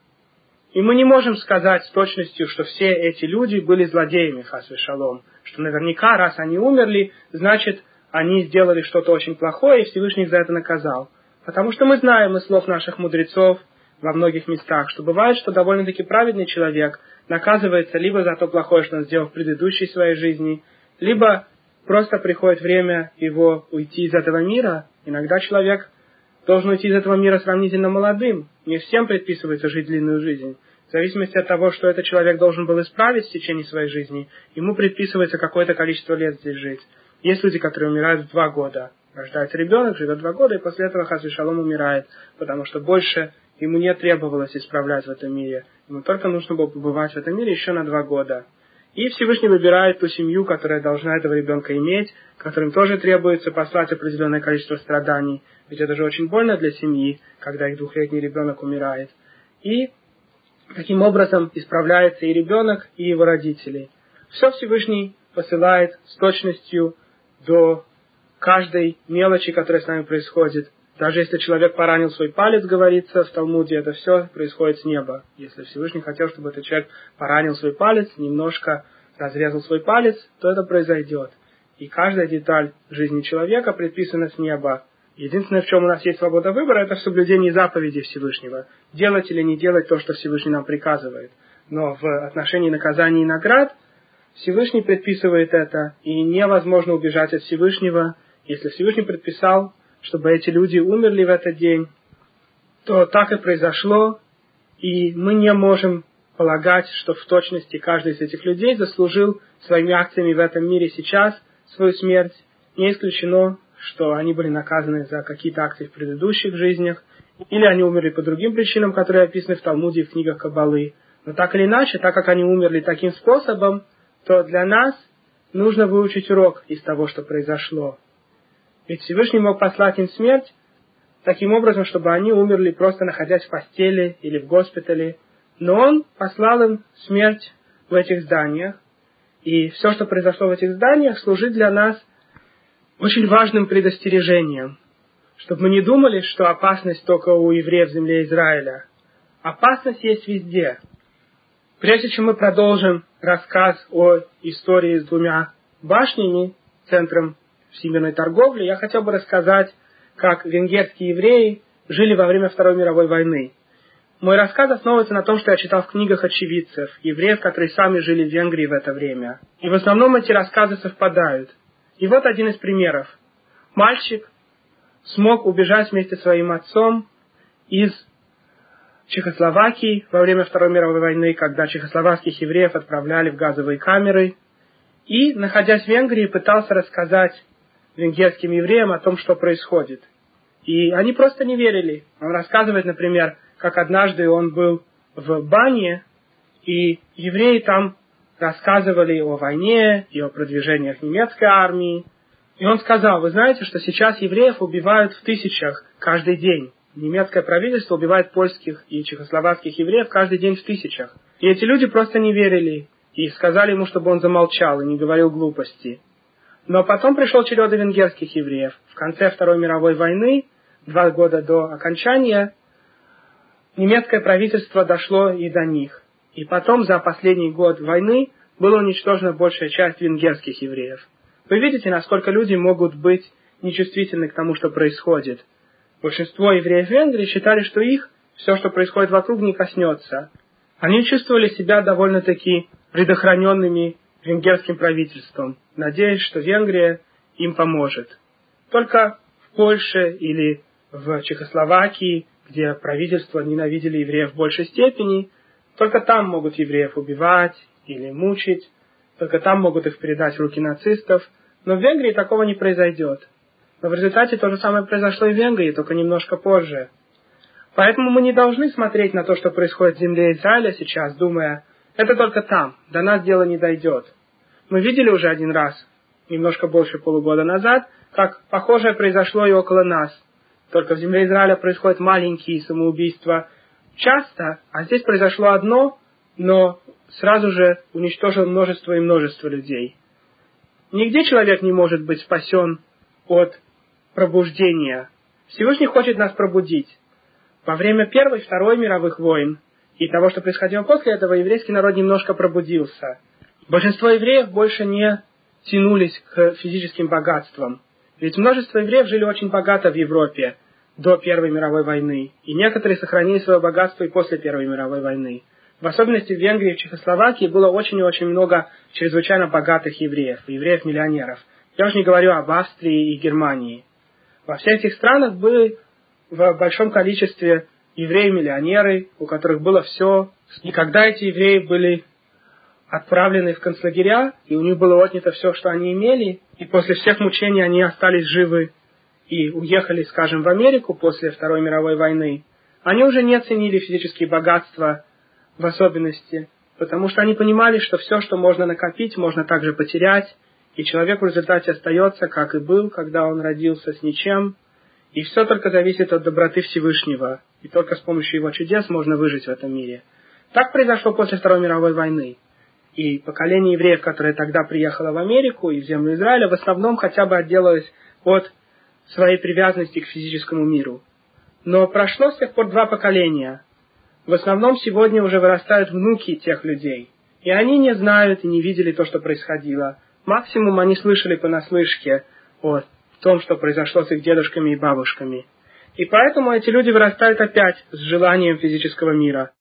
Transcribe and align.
И 0.72 0.80
мы 0.80 0.94
не 0.94 1.02
можем 1.02 1.36
сказать 1.36 1.82
с 1.84 1.90
точностью, 1.90 2.46
что 2.46 2.62
все 2.62 2.92
эти 2.92 3.24
люди 3.24 3.58
были 3.58 3.86
злодеями, 3.86 4.42
хасве 4.42 4.76
шалом. 4.76 5.22
Что 5.42 5.62
наверняка, 5.62 6.16
раз 6.16 6.38
они 6.38 6.58
умерли, 6.58 7.10
значит, 7.32 7.82
они 8.12 8.44
сделали 8.44 8.82
что-то 8.82 9.10
очень 9.10 9.34
плохое, 9.34 9.82
и 9.82 9.86
Всевышний 9.86 10.22
их 10.22 10.30
за 10.30 10.36
это 10.36 10.52
наказал. 10.52 11.10
Потому 11.44 11.72
что 11.72 11.86
мы 11.86 11.96
знаем 11.96 12.36
из 12.36 12.46
слов 12.46 12.68
наших 12.68 13.00
мудрецов 13.00 13.58
во 14.00 14.12
многих 14.12 14.46
местах, 14.46 14.90
что 14.90 15.02
бывает, 15.02 15.38
что 15.38 15.50
довольно-таки 15.50 16.04
праведный 16.04 16.46
человек 16.46 17.00
наказывается 17.28 17.98
либо 17.98 18.22
за 18.22 18.36
то 18.36 18.48
плохое, 18.48 18.84
что 18.84 18.96
он 18.96 19.04
сделал 19.04 19.28
в 19.28 19.32
предыдущей 19.32 19.86
своей 19.86 20.14
жизни, 20.14 20.62
либо 21.00 21.46
просто 21.86 22.18
приходит 22.18 22.60
время 22.60 23.12
его 23.16 23.66
уйти 23.70 24.04
из 24.04 24.14
этого 24.14 24.42
мира. 24.42 24.86
Иногда 25.04 25.38
человек 25.40 25.88
должен 26.46 26.70
уйти 26.70 26.88
из 26.88 26.94
этого 26.94 27.14
мира 27.14 27.38
сравнительно 27.38 27.88
молодым. 27.88 28.48
Не 28.66 28.78
всем 28.78 29.06
предписывается 29.06 29.68
жить 29.68 29.86
длинную 29.86 30.20
жизнь. 30.20 30.56
В 30.88 30.92
зависимости 30.92 31.38
от 31.38 31.46
того, 31.46 31.70
что 31.70 31.88
этот 31.88 32.04
человек 32.04 32.38
должен 32.38 32.66
был 32.66 32.80
исправить 32.82 33.26
в 33.26 33.30
течение 33.30 33.64
своей 33.64 33.88
жизни, 33.88 34.28
ему 34.54 34.74
предписывается 34.74 35.38
какое-то 35.38 35.74
количество 35.74 36.14
лет 36.14 36.34
здесь 36.40 36.56
жить. 36.56 36.80
Есть 37.22 37.42
люди, 37.42 37.58
которые 37.58 37.90
умирают 37.90 38.26
в 38.26 38.30
два 38.30 38.50
года. 38.50 38.90
Рождается 39.14 39.56
ребенок, 39.56 39.96
живет 39.96 40.18
два 40.18 40.32
года, 40.32 40.54
и 40.54 40.62
после 40.62 40.86
этого 40.86 41.04
Хази 41.04 41.28
Шалом 41.30 41.60
умирает, 41.60 42.06
потому 42.38 42.64
что 42.64 42.80
больше 42.80 43.32
ему 43.58 43.78
не 43.78 43.92
требовалось 43.94 44.56
исправлять 44.56 45.06
в 45.06 45.10
этом 45.10 45.34
мире. 45.34 45.64
Ему 45.88 46.02
только 46.02 46.28
нужно 46.28 46.54
было 46.54 46.66
побывать 46.66 47.12
в 47.12 47.16
этом 47.16 47.36
мире 47.36 47.52
еще 47.52 47.72
на 47.72 47.84
два 47.84 48.02
года. 48.02 48.46
И 48.94 49.08
Всевышний 49.08 49.48
выбирает 49.48 50.00
ту 50.00 50.08
семью, 50.08 50.44
которая 50.44 50.82
должна 50.82 51.16
этого 51.16 51.32
ребенка 51.32 51.74
иметь, 51.76 52.12
которым 52.36 52.72
тоже 52.72 52.98
требуется 52.98 53.50
послать 53.50 53.90
определенное 53.90 54.40
количество 54.40 54.76
страданий. 54.76 55.42
Ведь 55.70 55.80
это 55.80 55.94
же 55.94 56.04
очень 56.04 56.28
больно 56.28 56.58
для 56.58 56.72
семьи, 56.72 57.18
когда 57.40 57.68
их 57.68 57.78
двухлетний 57.78 58.20
ребенок 58.20 58.62
умирает. 58.62 59.10
И 59.62 59.88
таким 60.74 61.00
образом 61.00 61.50
исправляется 61.54 62.26
и 62.26 62.34
ребенок, 62.34 62.86
и 62.96 63.04
его 63.04 63.24
родители. 63.24 63.88
Все 64.28 64.50
Всевышний 64.50 65.16
посылает 65.34 65.98
с 66.04 66.16
точностью 66.16 66.94
до 67.46 67.86
каждой 68.38 68.98
мелочи, 69.08 69.52
которая 69.52 69.80
с 69.82 69.86
нами 69.86 70.02
происходит. 70.02 70.70
Даже 70.98 71.20
если 71.20 71.38
человек 71.38 71.74
поранил 71.74 72.10
свой 72.10 72.30
палец, 72.30 72.64
говорится 72.64 73.24
в 73.24 73.30
Талмуде, 73.30 73.76
это 73.76 73.92
все 73.92 74.28
происходит 74.34 74.78
с 74.78 74.84
неба. 74.84 75.24
Если 75.38 75.62
Всевышний 75.64 76.02
хотел, 76.02 76.28
чтобы 76.28 76.50
этот 76.50 76.64
человек 76.64 76.88
поранил 77.18 77.54
свой 77.54 77.72
палец, 77.72 78.10
немножко 78.18 78.84
разрезал 79.18 79.60
свой 79.62 79.80
палец, 79.80 80.16
то 80.40 80.52
это 80.52 80.62
произойдет. 80.64 81.30
И 81.78 81.88
каждая 81.88 82.26
деталь 82.26 82.72
жизни 82.90 83.22
человека 83.22 83.72
предписана 83.72 84.28
с 84.28 84.38
неба. 84.38 84.84
Единственное, 85.16 85.62
в 85.62 85.66
чем 85.66 85.84
у 85.84 85.88
нас 85.88 86.04
есть 86.04 86.18
свобода 86.18 86.52
выбора, 86.52 86.84
это 86.84 86.94
в 86.94 87.00
соблюдении 87.00 87.50
заповедей 87.50 88.02
Всевышнего. 88.02 88.66
Делать 88.92 89.30
или 89.30 89.42
не 89.42 89.56
делать 89.56 89.88
то, 89.88 89.98
что 89.98 90.12
Всевышний 90.14 90.52
нам 90.52 90.64
приказывает. 90.64 91.30
Но 91.70 91.94
в 91.94 92.26
отношении 92.26 92.70
наказаний 92.70 93.22
и 93.22 93.26
наград 93.26 93.74
Всевышний 94.34 94.82
предписывает 94.82 95.52
это, 95.52 95.94
и 96.02 96.22
невозможно 96.22 96.94
убежать 96.94 97.34
от 97.34 97.42
Всевышнего. 97.42 98.16
Если 98.46 98.70
Всевышний 98.70 99.02
предписал, 99.02 99.74
чтобы 100.02 100.32
эти 100.32 100.50
люди 100.50 100.78
умерли 100.78 101.24
в 101.24 101.30
этот 101.30 101.56
день, 101.56 101.88
то 102.84 103.06
так 103.06 103.32
и 103.32 103.36
произошло, 103.36 104.20
и 104.78 105.14
мы 105.14 105.34
не 105.34 105.52
можем 105.52 106.04
полагать, 106.36 106.88
что 107.00 107.14
в 107.14 107.24
точности 107.26 107.78
каждый 107.78 108.12
из 108.12 108.20
этих 108.20 108.44
людей 108.44 108.74
заслужил 108.74 109.40
своими 109.60 109.92
акциями 109.92 110.34
в 110.34 110.40
этом 110.40 110.68
мире 110.68 110.88
сейчас 110.88 111.40
свою 111.76 111.92
смерть. 111.92 112.34
Не 112.76 112.90
исключено, 112.90 113.58
что 113.78 114.12
они 114.14 114.32
были 114.32 114.48
наказаны 114.48 115.04
за 115.06 115.22
какие-то 115.22 115.62
акции 115.62 115.86
в 115.86 115.92
предыдущих 115.92 116.56
жизнях, 116.56 117.02
или 117.50 117.64
они 117.64 117.82
умерли 117.82 118.10
по 118.10 118.22
другим 118.22 118.54
причинам, 118.54 118.92
которые 118.92 119.24
описаны 119.24 119.56
в 119.56 119.62
Талмуде 119.62 120.00
и 120.00 120.04
в 120.04 120.10
книгах 120.10 120.38
Каббалы. 120.38 120.94
Но 121.24 121.32
так 121.34 121.54
или 121.54 121.64
иначе, 121.64 121.98
так 121.98 122.14
как 122.14 122.28
они 122.28 122.44
умерли 122.44 122.80
таким 122.80 123.12
способом, 123.12 123.84
то 124.26 124.42
для 124.42 124.64
нас 124.64 124.94
нужно 125.52 125.86
выучить 125.86 126.30
урок 126.30 126.64
из 126.68 126.82
того, 126.82 127.06
что 127.06 127.22
произошло. 127.22 127.98
Ведь 128.92 129.00
Всевышний 129.00 129.38
мог 129.38 129.58
послать 129.58 129.98
им 129.98 130.06
смерть 130.10 130.52
таким 131.24 131.54
образом, 131.54 131.86
чтобы 131.86 132.12
они 132.12 132.30
умерли 132.30 132.72
просто 132.72 133.06
находясь 133.06 133.42
в 133.42 133.48
постели 133.48 134.18
или 134.20 134.36
в 134.36 134.46
госпитале. 134.46 135.16
Но 135.58 135.76
Он 135.76 136.04
послал 136.18 136.60
им 136.62 136.84
смерть 137.06 137.54
в 137.88 137.94
этих 137.94 138.20
зданиях. 138.24 138.78
И 139.44 139.70
все, 139.70 139.92
что 139.92 140.04
произошло 140.04 140.48
в 140.48 140.50
этих 140.50 140.72
зданиях, 140.72 141.18
служит 141.20 141.54
для 141.54 141.70
нас 141.70 142.06
очень 142.98 143.26
важным 143.28 143.64
предостережением. 143.64 144.76
Чтобы 145.36 145.62
мы 145.62 145.70
не 145.70 145.80
думали, 145.80 146.20
что 146.20 146.50
опасность 146.50 147.06
только 147.06 147.30
у 147.30 147.50
евреев 147.50 147.88
в 147.88 147.92
земле 147.92 148.24
Израиля. 148.24 148.84
Опасность 149.40 150.04
есть 150.04 150.28
везде. 150.28 150.80
Прежде 151.80 152.10
чем 152.10 152.26
мы 152.26 152.34
продолжим 152.34 153.06
рассказ 153.22 153.86
о 153.90 154.18
истории 154.42 154.98
с 154.98 155.06
двумя 155.06 155.54
башнями, 155.80 156.54
центром 156.90 157.36
всемирной 157.72 158.12
торговли, 158.12 158.64
я 158.64 158.76
хотел 158.76 159.02
бы 159.02 159.12
рассказать, 159.12 159.74
как 160.16 160.44
венгерские 160.44 161.10
евреи 161.10 161.62
жили 161.88 162.14
во 162.14 162.26
время 162.26 162.48
Второй 162.48 162.76
мировой 162.76 163.06
войны. 163.06 163.52
Мой 164.20 164.36
рассказ 164.36 164.70
основывается 164.70 165.14
на 165.14 165.22
том, 165.22 165.38
что 165.38 165.50
я 165.50 165.56
читал 165.56 165.82
в 165.82 165.88
книгах 165.88 166.22
очевидцев, 166.22 166.90
евреев, 167.02 167.40
которые 167.40 167.70
сами 167.70 167.98
жили 167.98 168.28
в 168.28 168.32
Венгрии 168.32 168.66
в 168.66 168.72
это 168.72 168.92
время. 168.92 169.40
И 169.60 169.68
в 169.68 169.74
основном 169.74 170.14
эти 170.14 170.30
рассказы 170.30 170.76
совпадают. 170.76 171.50
И 171.98 172.06
вот 172.06 172.24
один 172.24 172.48
из 172.48 172.56
примеров. 172.56 173.08
Мальчик 173.74 174.28
смог 175.04 175.44
убежать 175.44 175.90
вместе 175.90 176.16
с 176.16 176.22
своим 176.22 176.52
отцом 176.52 177.08
из 177.68 177.92
Чехословакии 179.08 180.06
во 180.12 180.20
время 180.20 180.44
Второй 180.44 180.70
мировой 180.70 181.00
войны, 181.00 181.34
когда 181.34 181.66
чехословацких 181.66 182.40
евреев 182.40 182.74
отправляли 182.74 183.30
в 183.30 183.36
газовые 183.36 183.78
камеры, 183.78 184.36
и, 185.04 185.34
находясь 185.34 185.84
в 185.84 185.88
Венгрии, 185.88 186.26
пытался 186.26 186.72
рассказать 186.74 187.34
венгерским 187.96 188.52
евреям 188.52 188.92
о 188.92 188.98
том, 188.98 189.16
что 189.16 189.34
происходит. 189.34 190.02
И 190.64 190.90
они 190.90 191.12
просто 191.12 191.44
не 191.44 191.56
верили. 191.56 192.04
Он 192.20 192.30
рассказывает, 192.30 192.84
например, 192.84 193.36
как 193.58 193.78
однажды 193.78 194.28
он 194.28 194.52
был 194.52 194.82
в 195.16 195.42
бане, 195.42 196.04
и 196.64 197.00
евреи 197.16 197.58
там 197.60 197.96
рассказывали 198.38 199.20
о 199.20 199.36
войне 199.36 200.06
и 200.10 200.20
о 200.20 200.28
продвижениях 200.28 201.02
немецкой 201.02 201.44
армии. 201.44 202.04
И 202.58 202.66
он 202.66 202.78
сказал, 202.78 203.20
вы 203.20 203.30
знаете, 203.30 203.64
что 203.64 203.78
сейчас 203.80 204.20
евреев 204.20 204.60
убивают 204.60 205.12
в 205.12 205.22
тысячах 205.22 205.84
каждый 205.98 206.36
день. 206.36 206.72
Немецкое 206.94 207.42
правительство 207.42 207.94
убивает 207.94 208.32
польских 208.32 208.84
и 208.88 209.02
чехословацких 209.02 209.78
евреев 209.78 210.08
каждый 210.08 210.38
день 210.38 210.56
в 210.56 210.62
тысячах. 210.62 211.16
И 211.40 211.48
эти 211.48 211.64
люди 211.64 211.86
просто 211.86 212.18
не 212.18 212.32
верили 212.32 212.88
и 213.14 213.28
сказали 213.28 213.72
ему, 213.72 213.86
чтобы 213.86 214.10
он 214.10 214.20
замолчал 214.20 214.80
и 214.80 214.86
не 214.86 214.96
говорил 214.96 215.30
глупости. 215.30 216.00
Но 216.66 216.84
потом 216.84 217.16
пришел 217.16 217.42
черед 217.44 217.72
венгерских 217.72 218.34
евреев. 218.36 218.78
В 218.90 218.94
конце 218.94 219.30
Второй 219.30 219.58
мировой 219.58 219.94
войны, 219.94 220.46
два 220.86 221.10
года 221.10 221.42
до 221.42 221.64
окончания, 221.64 222.54
немецкое 223.76 224.20
правительство 224.20 224.84
дошло 224.84 225.30
и 225.30 225.50
до 225.50 225.64
них. 225.64 226.02
И 226.34 226.44
потом, 226.44 226.84
за 226.84 226.98
последний 226.98 227.50
год 227.50 227.80
войны, 227.80 228.30
была 228.58 228.78
уничтожена 228.78 229.32
большая 229.32 229.70
часть 229.70 230.00
венгерских 230.00 230.62
евреев. 230.62 231.06
Вы 231.50 231.58
видите, 231.58 231.90
насколько 231.90 232.30
люди 232.30 232.54
могут 232.54 232.94
быть 232.94 233.30
нечувствительны 233.60 234.28
к 234.28 234.34
тому, 234.34 234.54
что 234.54 234.70
происходит. 234.70 235.44
Большинство 236.00 236.52
евреев 236.52 236.88
Венгрии 236.88 237.26
считали, 237.26 237.62
что 237.62 237.80
их 237.80 238.08
все, 238.36 238.56
что 238.56 238.70
происходит 238.70 239.10
вокруг, 239.10 239.40
не 239.40 239.52
коснется. 239.52 240.30
Они 240.78 241.04
чувствовали 241.04 241.48
себя 241.48 241.82
довольно-таки 241.82 242.68
предохраненными 242.92 243.96
венгерским 244.24 244.76
правительством, 244.76 245.58
надеясь, 245.76 246.22
что 246.22 246.40
Венгрия 246.40 247.00
им 247.36 247.54
поможет. 247.54 248.18
Только 248.70 249.18
в 249.46 249.56
Польше 249.56 250.12
или 250.12 250.62
в 250.90 251.22
Чехословакии, 251.22 252.26
где 252.48 252.74
правительство 252.74 253.40
ненавидели 253.40 253.98
евреев 253.98 254.32
в 254.32 254.36
большей 254.36 254.66
степени, 254.66 255.30
только 255.76 256.00
там 256.00 256.28
могут 256.28 256.54
евреев 256.56 256.96
убивать 256.96 257.56
или 257.86 258.10
мучить, 258.10 258.70
только 259.18 259.40
там 259.40 259.60
могут 259.60 259.86
их 259.86 259.98
передать 259.98 260.36
в 260.36 260.40
руки 260.40 260.60
нацистов, 260.60 261.22
но 261.64 261.76
в 261.76 261.80
Венгрии 261.80 262.12
такого 262.12 262.42
не 262.42 262.54
произойдет. 262.54 263.28
Но 263.80 263.88
в 263.88 263.94
результате 263.94 264.36
то 264.36 264.50
же 264.50 264.58
самое 264.58 264.86
произошло 264.86 265.26
и 265.26 265.32
в 265.32 265.36
Венгрии, 265.36 265.72
только 265.72 265.94
немножко 265.94 266.36
позже. 266.36 266.90
Поэтому 267.74 268.10
мы 268.10 268.20
не 268.20 268.32
должны 268.32 268.68
смотреть 268.70 269.14
на 269.14 269.24
то, 269.24 269.34
что 269.34 269.50
происходит 269.50 269.96
в 269.96 270.00
земле 270.00 270.32
Израиля 270.32 270.72
сейчас, 270.72 271.16
думая, 271.16 271.64
это 271.96 272.16
только 272.16 272.42
там, 272.42 272.76
до 272.90 273.02
нас 273.02 273.22
дело 273.22 273.42
не 273.42 273.58
дойдет. 273.58 274.06
Мы 274.70 274.80
видели 274.80 275.10
уже 275.10 275.28
один 275.28 275.50
раз, 275.50 275.74
немножко 276.28 276.66
больше 276.66 276.98
полугода 276.98 277.44
назад, 277.44 277.88
как 278.12 278.42
похожее 278.50 278.94
произошло 278.94 279.46
и 279.46 279.52
около 279.52 279.84
нас. 279.84 280.12
Только 280.70 280.94
в 280.94 280.98
земле 280.98 281.26
Израиля 281.26 281.56
происходят 281.56 282.00
маленькие 282.00 282.62
самоубийства 282.62 283.48
часто, 283.96 284.60
а 284.70 284.84
здесь 284.84 285.02
произошло 285.02 285.50
одно, 285.50 285.98
но 286.38 286.80
сразу 287.20 287.50
же 287.50 287.80
уничтожило 287.92 288.46
множество 288.46 288.92
и 288.92 289.00
множество 289.00 289.48
людей. 289.48 289.96
Нигде 290.92 291.24
человек 291.24 291.62
не 291.62 291.72
может 291.72 292.04
быть 292.04 292.20
спасен 292.20 292.80
от 293.26 293.58
пробуждения. 294.14 295.10
Всевышний 295.48 295.86
хочет 295.86 296.16
нас 296.16 296.32
пробудить. 296.32 296.88
Во 297.66 297.76
время 297.76 298.06
Первой 298.06 298.40
и 298.40 298.42
Второй 298.42 298.76
мировых 298.76 299.18
войн 299.18 299.58
и 300.04 300.08
того, 300.08 300.30
что 300.30 300.40
происходило 300.40 300.82
после 300.82 301.12
этого, 301.12 301.34
еврейский 301.34 301.72
народ 301.72 301.94
немножко 301.94 302.34
пробудился. 302.34 303.18
Большинство 303.68 304.08
евреев 304.10 304.50
больше 304.50 304.84
не 304.84 305.22
тянулись 305.64 306.18
к 306.34 306.54
физическим 306.54 307.08
богатствам. 307.08 307.80
Ведь 308.20 308.36
множество 308.36 308.78
евреев 308.78 309.06
жили 309.06 309.24
очень 309.24 309.48
богато 309.48 309.90
в 309.90 309.94
Европе 309.94 310.56
до 310.96 311.16
Первой 311.16 311.50
мировой 311.50 311.84
войны, 311.84 312.32
и 312.44 312.54
некоторые 312.54 312.98
сохранили 312.98 313.38
свое 313.38 313.60
богатство 313.60 314.04
и 314.04 314.08
после 314.08 314.38
Первой 314.38 314.66
мировой 314.66 315.00
войны. 315.00 315.42
в 315.80 315.86
особенности 315.86 316.32
в 316.32 316.38
Венгрии 316.38 316.74
и 316.74 316.76
Чехословакии 316.76 317.46
было 317.46 317.68
очень 317.68 317.98
и 317.98 318.02
очень 318.02 318.26
много 318.26 318.68
чрезвычайно 318.92 319.48
богатых 319.48 320.00
евреев, 320.00 320.40
евреев-миллионеров. 320.46 321.40
Я 321.76 321.86
уже 321.86 321.96
не 321.96 322.04
говорю 322.04 322.32
об 322.32 322.48
Австрии 322.48 323.14
и 323.14 323.18
Германии. 323.18 323.84
Во 324.46 324.58
всех 324.58 324.78
этих 324.78 324.94
странах 324.94 325.34
были 325.34 325.78
в 326.30 326.54
большом 326.54 326.92
количестве 326.92 327.66
евреи-миллионеры, 327.96 329.08
у 329.18 329.26
которых 329.26 329.60
было 329.60 329.82
все. 329.82 330.30
И 330.62 330.72
когда 330.72 331.06
эти 331.06 331.24
евреи 331.24 331.58
были 331.58 332.04
отправлены 332.88 333.54
в 333.54 333.60
концлагеря, 333.60 334.34
и 334.46 334.54
у 334.54 334.60
них 334.60 334.78
было 334.78 335.02
отнято 335.02 335.30
все, 335.32 335.54
что 335.54 335.70
они 335.70 335.92
имели, 335.92 336.40
и 336.58 336.64
после 336.64 336.94
всех 336.94 337.20
мучений 337.20 337.62
они 337.62 337.82
остались 337.82 338.26
живы 338.26 338.72
и 339.28 339.48
уехали, 339.50 340.02
скажем, 340.02 340.42
в 340.42 340.48
Америку 340.48 340.94
после 340.94 341.30
Второй 341.30 341.62
мировой 341.62 341.96
войны, 341.96 342.44
они 342.82 343.04
уже 343.04 343.22
не 343.22 343.40
ценили 343.40 343.78
физические 343.78 344.28
богатства 344.28 345.04
в 345.56 345.64
особенности, 345.64 346.48
потому 346.78 347.08
что 347.08 347.22
они 347.22 347.34
понимали, 347.34 347.78
что 347.78 347.96
все, 347.96 348.20
что 348.20 348.36
можно 348.36 348.66
накопить, 348.66 349.16
можно 349.16 349.44
также 349.44 349.72
потерять, 349.72 350.36
и 350.76 350.84
человек 350.84 351.22
в 351.22 351.26
результате 351.26 351.72
остается, 351.72 352.28
как 352.28 352.54
и 352.54 352.58
был, 352.58 352.90
когда 352.90 353.24
он 353.26 353.40
родился 353.40 353.92
с 353.92 354.02
ничем, 354.02 354.56
и 355.12 355.22
все 355.22 355.44
только 355.44 355.70
зависит 355.70 356.12
от 356.12 356.22
доброты 356.22 356.62
Всевышнего, 356.62 357.42
и 357.62 357.68
только 357.68 357.96
с 357.96 358.00
помощью 358.00 358.40
его 358.40 358.50
чудес 358.50 358.88
можно 358.88 359.16
выжить 359.16 359.44
в 359.44 359.50
этом 359.50 359.74
мире. 359.74 360.02
Так 360.52 360.72
произошло 360.72 361.12
после 361.12 361.38
Второй 361.38 361.60
мировой 361.60 361.92
войны. 361.92 362.38
И 362.94 363.18
поколение 363.18 363.74
евреев, 363.74 364.00
которое 364.00 364.34
тогда 364.34 364.64
приехало 364.64 365.12
в 365.12 365.18
Америку 365.18 365.70
и 365.70 365.80
в 365.80 365.84
землю 365.84 366.14
Израиля, 366.14 366.48
в 366.48 366.54
основном 366.54 366.96
хотя 366.96 367.26
бы 367.26 367.36
отделалось 367.36 367.90
от 368.24 368.50
своей 369.08 369.38
привязанности 369.38 370.00
к 370.00 370.06
физическому 370.06 370.64
миру. 370.64 371.02
Но 371.64 371.86
прошло 371.88 372.30
с 372.30 372.38
тех 372.38 372.52
пор 372.52 372.70
два 372.70 372.86
поколения. 372.86 373.62
В 374.26 374.32
основном 374.34 374.76
сегодня 374.76 375.22
уже 375.22 375.40
вырастают 375.40 375.90
внуки 375.90 376.36
тех 376.36 376.64
людей. 376.64 377.10
И 377.42 377.50
они 377.50 377.78
не 377.78 377.94
знают 377.94 378.44
и 378.44 378.48
не 378.48 378.60
видели 378.62 378.92
то, 378.92 379.04
что 379.04 379.20
происходило. 379.20 379.98
Максимум 380.26 380.78
они 380.78 380.96
слышали 380.96 381.36
понаслышке 381.36 382.24
о 382.62 382.82
том, 383.22 383.40
что 383.40 383.56
произошло 383.56 384.04
с 384.04 384.10
их 384.10 384.22
дедушками 384.22 384.72
и 384.72 384.76
бабушками. 384.76 385.46
И 385.94 386.04
поэтому 386.04 386.52
эти 386.52 386.70
люди 386.70 386.90
вырастают 386.90 387.40
опять 387.40 387.76
с 387.90 387.98
желанием 387.98 388.58
физического 388.58 389.12
мира. 389.12 389.52